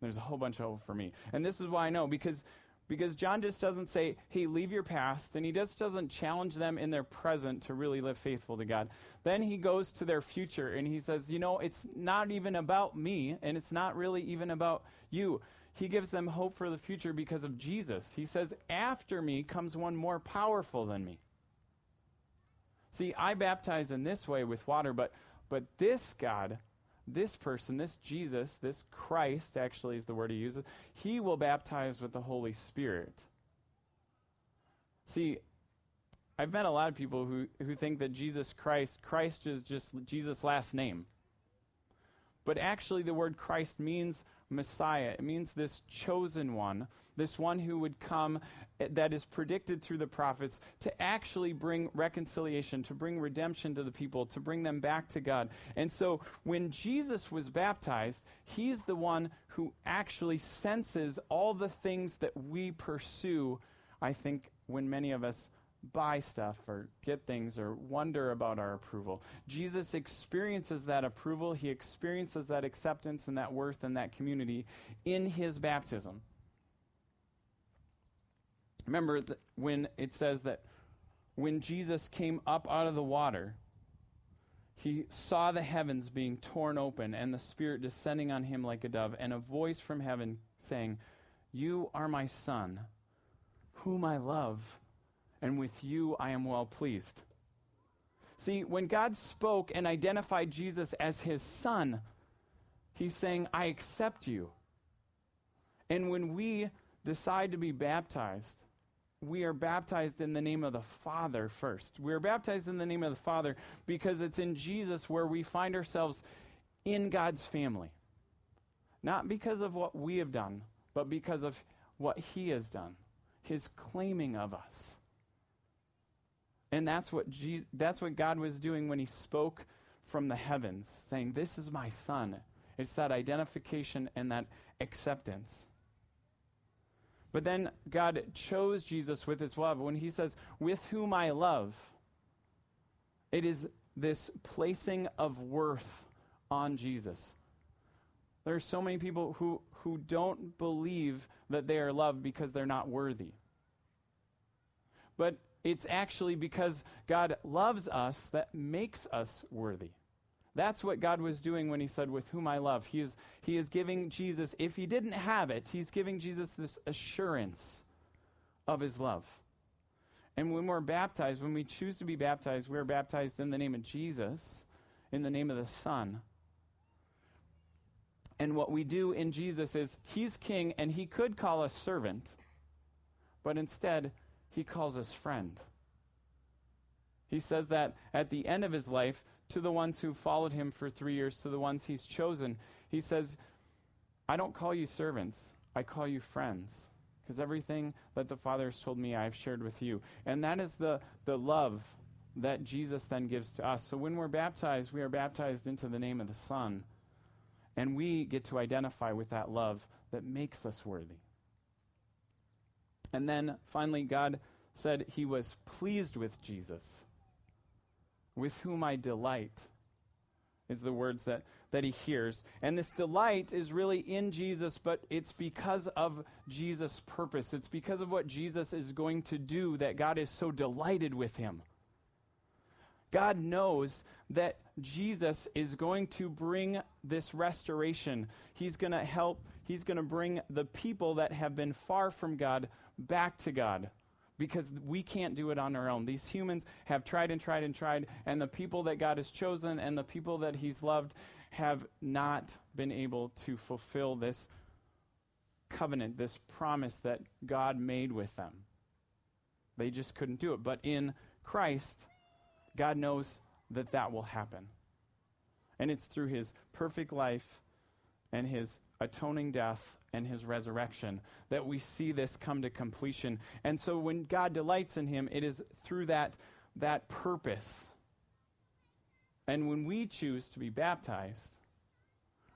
There's 0.00 0.16
a 0.16 0.20
whole 0.20 0.38
bunch 0.38 0.60
of 0.60 0.66
hope 0.66 0.86
for 0.86 0.94
me. 0.94 1.12
And 1.32 1.44
this 1.44 1.60
is 1.60 1.68
why 1.68 1.86
I 1.86 1.90
know, 1.90 2.06
because 2.06 2.44
because 2.88 3.14
John 3.14 3.42
just 3.42 3.60
doesn't 3.60 3.90
say, 3.90 4.16
hey, 4.28 4.46
leave 4.46 4.72
your 4.72 4.82
past, 4.82 5.36
and 5.36 5.44
he 5.44 5.52
just 5.52 5.78
doesn't 5.78 6.08
challenge 6.08 6.54
them 6.54 6.78
in 6.78 6.90
their 6.90 7.04
present 7.04 7.62
to 7.64 7.74
really 7.74 8.00
live 8.00 8.16
faithful 8.18 8.56
to 8.56 8.64
God. 8.64 8.88
Then 9.22 9.42
he 9.42 9.58
goes 9.58 9.92
to 9.92 10.04
their 10.04 10.22
future 10.22 10.68
and 10.68 10.88
he 10.88 10.98
says, 10.98 11.30
you 11.30 11.38
know, 11.38 11.58
it's 11.58 11.86
not 11.94 12.30
even 12.30 12.56
about 12.56 12.96
me, 12.96 13.36
and 13.42 13.56
it's 13.56 13.72
not 13.72 13.96
really 13.96 14.22
even 14.22 14.50
about 14.50 14.82
you. 15.10 15.40
He 15.74 15.86
gives 15.86 16.10
them 16.10 16.26
hope 16.26 16.54
for 16.54 16.70
the 16.70 16.78
future 16.78 17.12
because 17.12 17.44
of 17.44 17.56
Jesus. 17.56 18.14
He 18.16 18.26
says, 18.26 18.54
after 18.68 19.22
me 19.22 19.42
comes 19.42 19.76
one 19.76 19.94
more 19.94 20.18
powerful 20.18 20.86
than 20.86 21.04
me. 21.04 21.20
See, 22.90 23.14
I 23.16 23.34
baptize 23.34 23.90
in 23.90 24.02
this 24.02 24.26
way 24.26 24.44
with 24.44 24.66
water, 24.66 24.92
but, 24.92 25.12
but 25.48 25.64
this 25.76 26.14
God 26.14 26.58
this 27.14 27.36
person, 27.36 27.76
this 27.76 27.96
Jesus, 27.96 28.56
this 28.56 28.84
Christ, 28.90 29.56
actually 29.56 29.96
is 29.96 30.06
the 30.06 30.14
word 30.14 30.30
he 30.30 30.36
uses, 30.36 30.64
he 30.92 31.20
will 31.20 31.36
baptize 31.36 32.00
with 32.00 32.12
the 32.12 32.22
Holy 32.22 32.52
Spirit. 32.52 33.22
See, 35.04 35.38
I've 36.38 36.52
met 36.52 36.66
a 36.66 36.70
lot 36.70 36.88
of 36.88 36.94
people 36.94 37.24
who, 37.24 37.46
who 37.64 37.74
think 37.74 37.98
that 37.98 38.12
Jesus 38.12 38.52
Christ, 38.52 39.00
Christ 39.02 39.46
is 39.46 39.62
just 39.62 39.94
Jesus' 40.04 40.44
last 40.44 40.74
name. 40.74 41.06
But 42.44 42.58
actually, 42.58 43.02
the 43.02 43.14
word 43.14 43.36
Christ 43.36 43.80
means 43.80 44.24
Messiah. 44.50 45.14
It 45.18 45.22
means 45.22 45.52
this 45.52 45.82
chosen 45.88 46.54
one, 46.54 46.88
this 47.16 47.38
one 47.38 47.58
who 47.58 47.78
would 47.80 48.00
come 48.00 48.40
eh, 48.80 48.88
that 48.92 49.12
is 49.12 49.24
predicted 49.24 49.82
through 49.82 49.98
the 49.98 50.06
prophets 50.06 50.60
to 50.80 51.02
actually 51.02 51.52
bring 51.52 51.90
reconciliation, 51.94 52.82
to 52.84 52.94
bring 52.94 53.20
redemption 53.20 53.74
to 53.74 53.82
the 53.82 53.90
people, 53.90 54.26
to 54.26 54.40
bring 54.40 54.62
them 54.62 54.80
back 54.80 55.08
to 55.08 55.20
God. 55.20 55.50
And 55.76 55.90
so 55.90 56.20
when 56.44 56.70
Jesus 56.70 57.30
was 57.30 57.50
baptized, 57.50 58.24
he's 58.44 58.82
the 58.82 58.96
one 58.96 59.30
who 59.48 59.72
actually 59.84 60.38
senses 60.38 61.18
all 61.28 61.54
the 61.54 61.68
things 61.68 62.16
that 62.18 62.36
we 62.36 62.70
pursue, 62.70 63.58
I 64.00 64.12
think, 64.12 64.50
when 64.66 64.88
many 64.88 65.12
of 65.12 65.24
us 65.24 65.50
buy 65.92 66.20
stuff 66.20 66.56
or 66.66 66.88
get 67.04 67.26
things 67.26 67.58
or 67.58 67.74
wonder 67.74 68.30
about 68.30 68.58
our 68.58 68.74
approval. 68.74 69.22
Jesus 69.46 69.94
experiences 69.94 70.86
that 70.86 71.04
approval, 71.04 71.52
he 71.52 71.68
experiences 71.68 72.48
that 72.48 72.64
acceptance 72.64 73.28
and 73.28 73.38
that 73.38 73.52
worth 73.52 73.84
and 73.84 73.96
that 73.96 74.12
community 74.12 74.66
in 75.04 75.26
his 75.26 75.58
baptism. 75.58 76.20
Remember 78.86 79.20
when 79.54 79.88
it 79.98 80.12
says 80.12 80.42
that 80.42 80.62
when 81.34 81.60
Jesus 81.60 82.08
came 82.08 82.40
up 82.46 82.66
out 82.70 82.86
of 82.86 82.94
the 82.94 83.02
water, 83.02 83.54
he 84.74 85.04
saw 85.08 85.52
the 85.52 85.62
heavens 85.62 86.08
being 86.08 86.36
torn 86.38 86.78
open 86.78 87.14
and 87.14 87.34
the 87.34 87.38
Spirit 87.38 87.82
descending 87.82 88.32
on 88.32 88.44
him 88.44 88.62
like 88.62 88.84
a 88.84 88.88
dove, 88.88 89.14
and 89.18 89.32
a 89.32 89.38
voice 89.38 89.80
from 89.80 90.00
heaven 90.00 90.38
saying, 90.56 90.98
You 91.52 91.90
are 91.94 92.08
my 92.08 92.26
Son, 92.26 92.80
whom 93.74 94.04
I 94.04 94.16
love 94.16 94.78
and 95.40 95.58
with 95.58 95.82
you 95.82 96.16
I 96.18 96.30
am 96.30 96.44
well 96.44 96.66
pleased. 96.66 97.22
See, 98.36 98.62
when 98.62 98.86
God 98.86 99.16
spoke 99.16 99.72
and 99.74 99.86
identified 99.86 100.50
Jesus 100.50 100.92
as 100.94 101.22
his 101.22 101.42
son, 101.42 102.00
he's 102.94 103.16
saying, 103.16 103.48
I 103.52 103.66
accept 103.66 104.28
you. 104.28 104.50
And 105.90 106.08
when 106.08 106.34
we 106.34 106.70
decide 107.04 107.52
to 107.52 107.58
be 107.58 107.72
baptized, 107.72 108.64
we 109.20 109.42
are 109.42 109.52
baptized 109.52 110.20
in 110.20 110.32
the 110.32 110.40
name 110.40 110.62
of 110.62 110.72
the 110.72 110.82
Father 110.82 111.48
first. 111.48 111.98
We 111.98 112.12
are 112.12 112.20
baptized 112.20 112.68
in 112.68 112.78
the 112.78 112.86
name 112.86 113.02
of 113.02 113.10
the 113.10 113.20
Father 113.20 113.56
because 113.86 114.20
it's 114.20 114.38
in 114.38 114.54
Jesus 114.54 115.10
where 115.10 115.26
we 115.26 115.42
find 115.42 115.74
ourselves 115.74 116.22
in 116.84 117.10
God's 117.10 117.44
family. 117.44 117.90
Not 119.02 119.28
because 119.28 119.60
of 119.60 119.74
what 119.74 119.96
we 119.96 120.18
have 120.18 120.30
done, 120.30 120.62
but 120.94 121.10
because 121.10 121.42
of 121.42 121.62
what 121.96 122.18
He 122.18 122.50
has 122.50 122.68
done, 122.68 122.94
His 123.42 123.68
claiming 123.68 124.36
of 124.36 124.54
us. 124.54 124.98
And 126.70 126.86
that's 126.86 127.12
what, 127.12 127.28
Jesus, 127.30 127.66
that's 127.72 128.00
what 128.00 128.16
God 128.16 128.38
was 128.38 128.58
doing 128.58 128.88
when 128.88 128.98
he 128.98 129.06
spoke 129.06 129.64
from 130.04 130.28
the 130.28 130.36
heavens, 130.36 131.02
saying, 131.08 131.32
This 131.32 131.58
is 131.58 131.72
my 131.72 131.90
son. 131.90 132.36
It's 132.76 132.92
that 132.92 133.10
identification 133.10 134.10
and 134.14 134.30
that 134.30 134.46
acceptance. 134.80 135.66
But 137.32 137.44
then 137.44 137.70
God 137.88 138.22
chose 138.34 138.84
Jesus 138.84 139.26
with 139.26 139.40
his 139.40 139.56
love. 139.58 139.78
When 139.78 139.96
he 139.96 140.10
says, 140.10 140.36
With 140.58 140.86
whom 140.86 141.12
I 141.12 141.30
love, 141.30 141.74
it 143.32 143.44
is 143.44 143.68
this 143.96 144.30
placing 144.42 145.08
of 145.18 145.40
worth 145.40 146.08
on 146.50 146.76
Jesus. 146.76 147.34
There 148.44 148.54
are 148.54 148.60
so 148.60 148.80
many 148.80 148.98
people 148.98 149.34
who, 149.38 149.60
who 149.82 149.98
don't 149.98 150.56
believe 150.56 151.28
that 151.50 151.66
they 151.66 151.78
are 151.78 151.92
loved 151.92 152.22
because 152.22 152.52
they're 152.52 152.66
not 152.66 152.88
worthy. 152.88 153.32
But 155.18 155.36
it's 155.68 155.86
actually 155.90 156.34
because 156.34 156.82
God 157.06 157.36
loves 157.44 157.88
us 157.88 158.28
that 158.28 158.54
makes 158.54 159.06
us 159.12 159.44
worthy. 159.50 159.90
That's 160.54 160.82
what 160.82 160.98
God 160.98 161.20
was 161.20 161.42
doing 161.42 161.68
when 161.68 161.78
he 161.78 161.86
said, 161.86 162.10
With 162.10 162.30
whom 162.30 162.48
I 162.48 162.56
love. 162.56 162.86
He 162.86 163.02
is, 163.02 163.18
he 163.42 163.58
is 163.58 163.68
giving 163.68 164.08
Jesus, 164.08 164.54
if 164.58 164.76
he 164.76 164.86
didn't 164.86 165.12
have 165.12 165.50
it, 165.50 165.68
he's 165.68 165.90
giving 165.90 166.20
Jesus 166.20 166.54
this 166.54 166.78
assurance 166.86 167.84
of 168.66 168.80
his 168.80 168.98
love. 168.98 169.26
And 170.38 170.54
when 170.54 170.66
we're 170.66 170.80
baptized, 170.80 171.42
when 171.42 171.52
we 171.52 171.64
choose 171.64 171.98
to 171.98 172.06
be 172.06 172.16
baptized, 172.16 172.70
we're 172.70 172.84
baptized 172.84 173.38
in 173.38 173.50
the 173.50 173.58
name 173.58 173.74
of 173.74 173.82
Jesus, 173.82 174.64
in 175.12 175.22
the 175.22 175.30
name 175.30 175.50
of 175.50 175.58
the 175.58 175.66
Son. 175.66 176.22
And 178.38 178.56
what 178.56 178.72
we 178.72 178.84
do 178.84 179.12
in 179.12 179.32
Jesus 179.32 179.74
is, 179.74 179.98
he's 180.02 180.38
king 180.38 180.72
and 180.78 180.92
he 180.92 181.04
could 181.04 181.36
call 181.36 181.62
us 181.62 181.74
servant, 181.74 182.36
but 183.42 183.58
instead, 183.58 184.12
he 184.58 184.64
calls 184.64 184.98
us 184.98 185.12
friend. 185.12 185.60
He 187.30 187.38
says 187.38 187.68
that 187.68 187.94
at 188.12 188.30
the 188.30 188.44
end 188.48 188.64
of 188.64 188.72
his 188.72 188.88
life 188.88 189.22
to 189.50 189.60
the 189.60 189.70
ones 189.70 190.00
who 190.00 190.12
followed 190.12 190.52
him 190.52 190.72
for 190.72 190.90
three 190.90 191.14
years, 191.14 191.38
to 191.42 191.48
the 191.48 191.60
ones 191.60 191.84
he's 191.84 192.06
chosen. 192.06 192.56
He 192.90 193.00
says, 193.00 193.36
I 194.28 194.36
don't 194.36 194.54
call 194.54 194.74
you 194.74 194.84
servants, 194.84 195.52
I 195.76 195.84
call 195.84 196.08
you 196.08 196.18
friends. 196.18 196.88
Because 197.22 197.38
everything 197.38 197.94
that 198.16 198.28
the 198.28 198.36
Father 198.36 198.64
has 198.64 198.80
told 198.80 198.98
me, 198.98 199.14
I've 199.14 199.36
shared 199.36 199.62
with 199.62 199.80
you. 199.80 200.02
And 200.26 200.42
that 200.42 200.58
is 200.58 200.74
the, 200.74 200.98
the 201.24 201.38
love 201.38 201.84
that 202.34 202.64
Jesus 202.64 203.06
then 203.06 203.28
gives 203.28 203.52
to 203.52 203.64
us. 203.64 203.84
So 203.84 203.96
when 203.96 204.16
we're 204.16 204.26
baptized, 204.26 204.92
we 204.92 205.02
are 205.02 205.08
baptized 205.08 205.68
into 205.68 205.86
the 205.86 206.00
name 206.00 206.20
of 206.20 206.26
the 206.26 206.34
Son. 206.34 206.82
And 207.76 207.94
we 207.94 208.24
get 208.24 208.42
to 208.46 208.58
identify 208.58 209.12
with 209.12 209.30
that 209.30 209.52
love 209.52 209.86
that 210.10 210.24
makes 210.24 210.66
us 210.66 210.84
worthy. 210.84 211.18
And 213.12 213.28
then 213.28 213.56
finally, 213.70 214.02
God 214.02 214.40
said 214.74 215.06
he 215.08 215.24
was 215.24 215.56
pleased 215.66 216.16
with 216.16 216.40
Jesus, 216.40 217.04
with 218.36 218.60
whom 218.60 218.84
I 218.84 218.96
delight, 218.96 219.68
is 220.68 220.82
the 220.82 220.92
words 220.92 221.24
that, 221.24 221.42
that 221.70 221.84
he 221.84 221.90
hears. 221.90 222.44
And 222.62 222.76
this 222.76 222.90
delight 222.90 223.52
is 223.52 223.72
really 223.72 223.98
in 223.98 224.30
Jesus, 224.30 224.78
but 224.78 225.00
it's 225.10 225.32
because 225.32 225.88
of 225.88 226.24
Jesus' 226.48 227.00
purpose. 227.06 227.54
It's 227.54 227.68
because 227.68 228.00
of 228.00 228.10
what 228.10 228.26
Jesus 228.26 228.72
is 228.72 228.92
going 228.92 229.22
to 229.22 229.38
do 229.38 229.76
that 229.78 229.96
God 229.96 230.18
is 230.18 230.30
so 230.30 230.50
delighted 230.50 231.14
with 231.14 231.36
him. 231.36 231.62
God 233.10 233.38
knows 233.38 234.04
that 234.30 234.58
Jesus 234.80 235.48
is 235.54 235.74
going 235.74 236.08
to 236.08 236.28
bring 236.28 236.80
this 237.02 237.34
restoration. 237.34 238.28
He's 238.52 238.76
going 238.76 238.92
to 238.92 239.04
help, 239.04 239.40
he's 239.64 239.84
going 239.84 239.96
to 239.96 240.02
bring 240.02 240.40
the 240.50 240.66
people 240.66 241.14
that 241.14 241.32
have 241.32 241.56
been 241.56 241.72
far 241.72 242.10
from 242.10 242.36
God 242.36 242.68
back 242.98 243.38
to 243.38 243.52
God 243.52 243.90
because 244.38 244.72
we 244.86 245.02
can't 245.02 245.34
do 245.34 245.50
it 245.50 245.58
on 245.58 245.74
our 245.76 245.88
own. 245.88 246.04
These 246.04 246.28
humans 246.28 246.64
have 246.84 247.04
tried 247.04 247.30
and 247.30 247.40
tried 247.40 247.64
and 247.64 247.74
tried, 247.74 248.06
and 248.24 248.40
the 248.40 248.46
people 248.46 248.84
that 248.84 248.98
God 248.98 249.16
has 249.16 249.30
chosen 249.30 249.78
and 249.78 249.98
the 249.98 250.04
people 250.04 250.38
that 250.38 250.56
He's 250.56 250.82
loved 250.82 251.14
have 251.50 251.86
not 252.00 252.56
been 252.76 252.92
able 252.92 253.30
to 253.44 253.56
fulfill 253.56 254.14
this 254.14 254.48
covenant, 255.68 256.16
this 256.16 256.38
promise 256.48 256.96
that 256.98 257.20
God 257.44 257.78
made 257.78 258.12
with 258.12 258.34
them. 258.36 258.52
They 259.76 259.90
just 259.90 260.14
couldn't 260.14 260.40
do 260.40 260.54
it. 260.54 260.62
But 260.62 260.80
in 260.82 261.14
Christ, 261.42 262.06
God 262.76 262.96
knows 262.96 263.40
that 263.70 263.92
that 263.92 264.12
will 264.12 264.22
happen. 264.22 264.68
And 265.78 265.90
it's 265.90 266.06
through 266.06 266.26
His 266.26 266.52
perfect 266.72 267.12
life 267.12 267.60
and 268.32 268.46
His 268.46 268.80
atoning 269.00 269.52
death 269.52 269.94
and 270.12 270.26
his 270.26 270.44
resurrection 270.44 271.20
that 271.50 271.66
we 271.66 271.78
see 271.78 272.12
this 272.12 272.36
come 272.36 272.62
to 272.62 272.70
completion. 272.70 273.38
And 273.64 273.78
so 273.78 273.98
when 273.98 274.24
God 274.24 274.52
delights 274.52 274.96
in 274.96 275.06
him, 275.06 275.28
it 275.30 275.44
is 275.44 275.62
through 275.84 276.06
that, 276.06 276.36
that 276.76 277.08
purpose. 277.08 277.92
And 279.46 279.68
when 279.68 279.84
we 279.84 280.06
choose 280.06 280.48
to 280.48 280.58
be 280.58 280.70
baptized, 280.70 281.58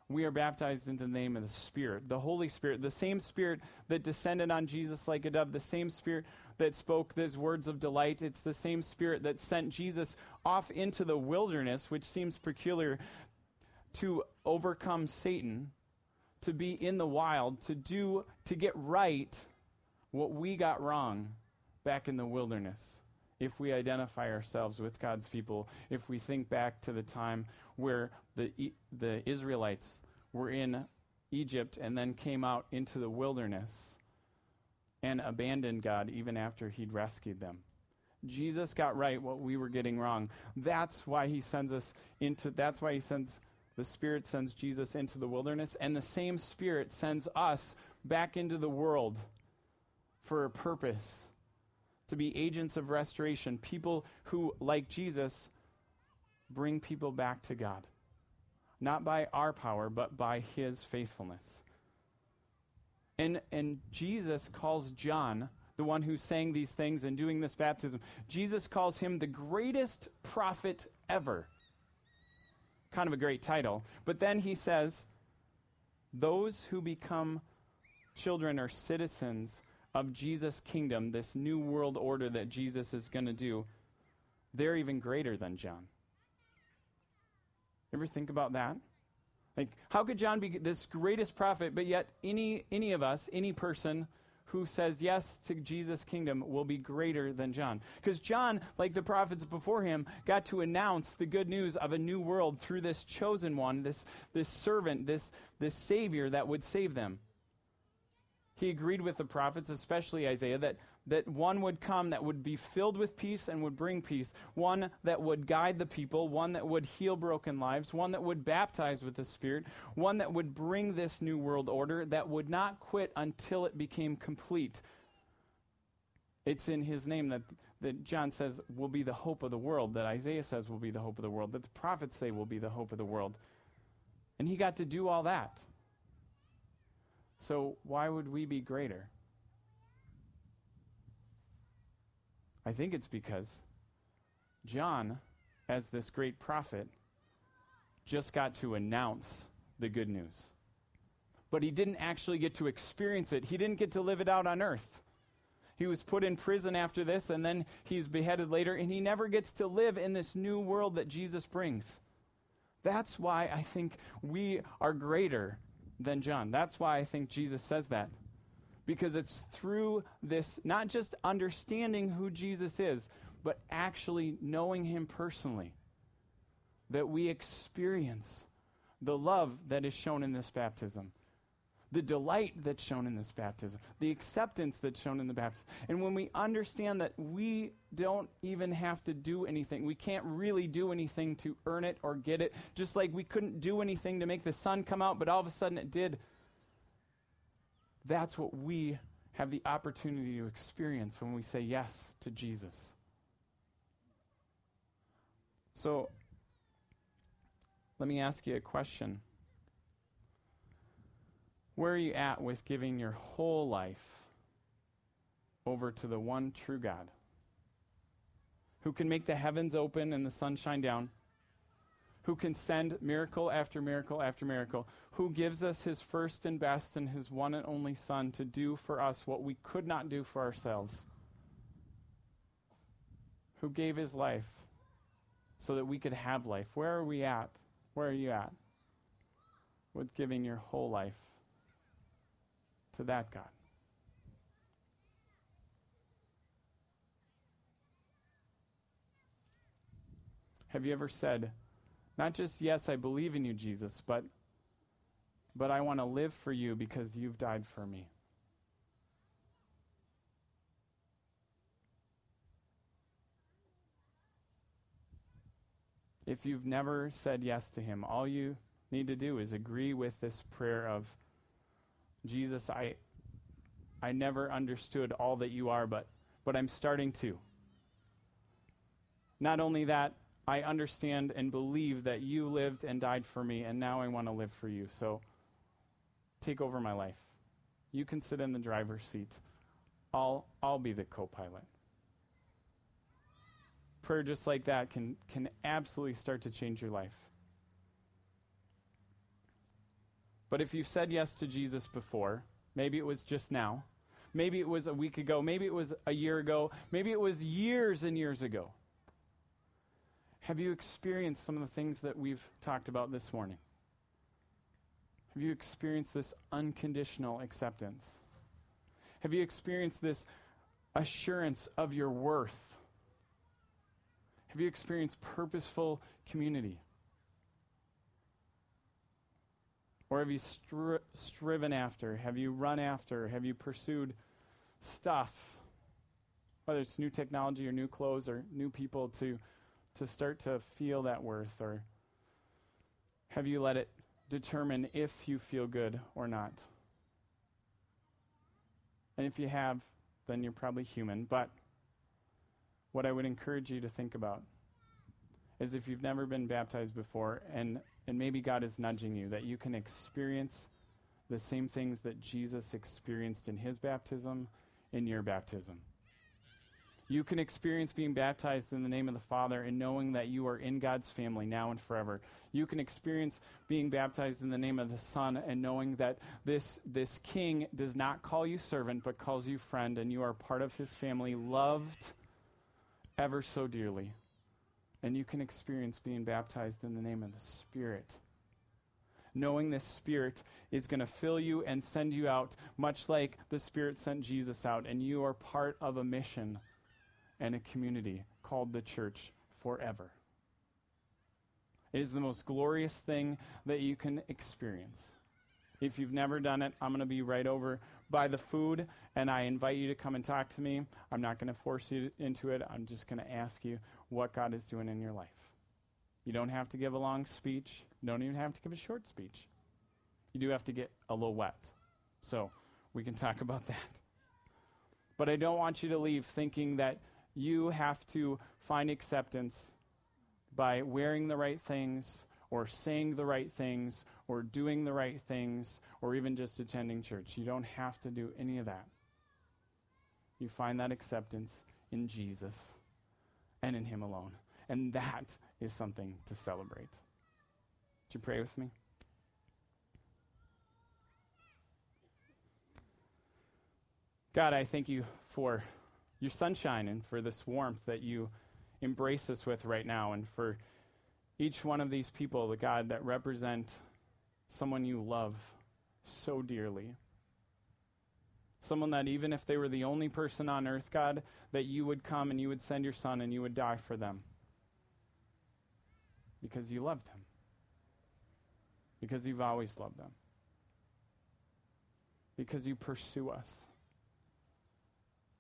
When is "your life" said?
296.83-297.15, 415.01-415.29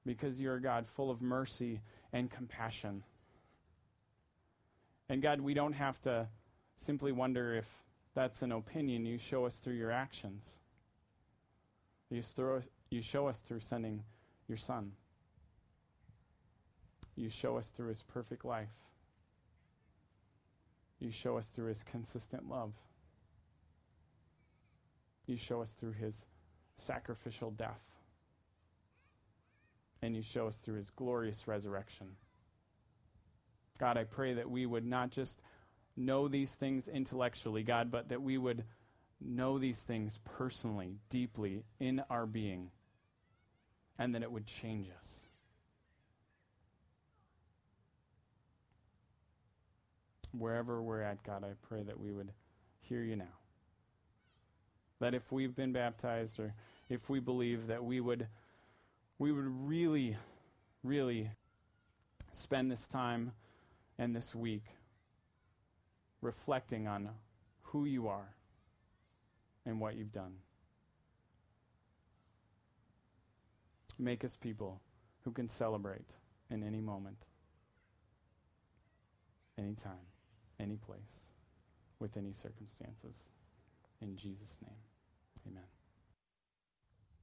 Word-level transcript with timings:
because 0.04 0.40
you're 0.40 0.56
a 0.56 0.62
God 0.62 0.86
full 0.86 1.10
of 1.10 1.22
mercy 1.22 1.80
and 2.12 2.30
compassion. 2.30 3.02
And 5.08 5.22
God, 5.22 5.40
we 5.40 5.54
don't 5.54 5.74
have 5.74 6.00
to 6.02 6.28
simply 6.76 7.12
wonder 7.12 7.54
if 7.54 7.68
that's 8.14 8.42
an 8.42 8.52
opinion. 8.52 9.06
You 9.06 9.18
show 9.18 9.46
us 9.46 9.58
through 9.58 9.74
your 9.74 9.90
actions. 9.90 10.60
You, 12.10 12.22
throw, 12.22 12.60
you 12.90 13.00
show 13.00 13.26
us 13.26 13.40
through 13.40 13.60
sending 13.60 14.04
your 14.48 14.58
Son. 14.58 14.92
You 17.14 17.28
show 17.28 17.56
us 17.56 17.70
through 17.70 17.88
his 17.88 18.02
perfect 18.02 18.44
life. 18.44 18.72
You 20.98 21.10
show 21.10 21.36
us 21.36 21.48
through 21.48 21.66
his 21.68 21.82
consistent 21.82 22.48
love. 22.48 22.72
You 25.26 25.36
show 25.36 25.62
us 25.62 25.72
through 25.72 25.92
his 25.92 26.26
sacrificial 26.76 27.50
death 27.50 27.91
and 30.02 30.16
you 30.16 30.22
show 30.22 30.48
us 30.48 30.58
through 30.58 30.76
his 30.76 30.90
glorious 30.90 31.46
resurrection. 31.46 32.16
God, 33.78 33.96
I 33.96 34.04
pray 34.04 34.34
that 34.34 34.50
we 34.50 34.66
would 34.66 34.84
not 34.84 35.10
just 35.10 35.40
know 35.96 36.28
these 36.28 36.54
things 36.54 36.88
intellectually, 36.88 37.62
God, 37.62 37.90
but 37.90 38.08
that 38.08 38.22
we 38.22 38.36
would 38.36 38.64
know 39.20 39.58
these 39.58 39.80
things 39.82 40.18
personally, 40.24 40.96
deeply 41.08 41.62
in 41.78 42.02
our 42.10 42.26
being, 42.26 42.70
and 43.98 44.14
that 44.14 44.22
it 44.22 44.32
would 44.32 44.46
change 44.46 44.88
us. 44.98 45.28
Wherever 50.32 50.82
we're 50.82 51.02
at, 51.02 51.22
God, 51.22 51.44
I 51.44 51.52
pray 51.68 51.82
that 51.82 52.00
we 52.00 52.10
would 52.10 52.32
hear 52.80 53.02
you 53.02 53.16
now. 53.16 53.38
That 54.98 55.14
if 55.14 55.30
we've 55.30 55.54
been 55.54 55.72
baptized 55.72 56.40
or 56.40 56.54
if 56.88 57.10
we 57.10 57.20
believe, 57.20 57.66
that 57.66 57.84
we 57.84 58.00
would 58.00 58.28
we 59.18 59.32
would 59.32 59.46
really, 59.46 60.16
really 60.82 61.30
spend 62.32 62.70
this 62.70 62.86
time 62.86 63.32
and 63.98 64.16
this 64.16 64.34
week 64.34 64.64
reflecting 66.20 66.86
on 66.86 67.10
who 67.62 67.84
you 67.84 68.08
are 68.08 68.34
and 69.64 69.80
what 69.80 69.96
you've 69.96 70.12
done. 70.12 70.34
Make 73.98 74.24
us 74.24 74.36
people 74.36 74.80
who 75.24 75.32
can 75.32 75.48
celebrate 75.48 76.16
in 76.50 76.62
any 76.62 76.80
moment, 76.80 77.26
any 79.58 79.74
time, 79.74 80.08
any 80.58 80.76
place, 80.76 81.30
with 81.98 82.16
any 82.16 82.32
circumstances. 82.32 83.30
In 84.00 84.16
Jesus' 84.16 84.58
name, 84.62 84.80
amen. 85.46 85.71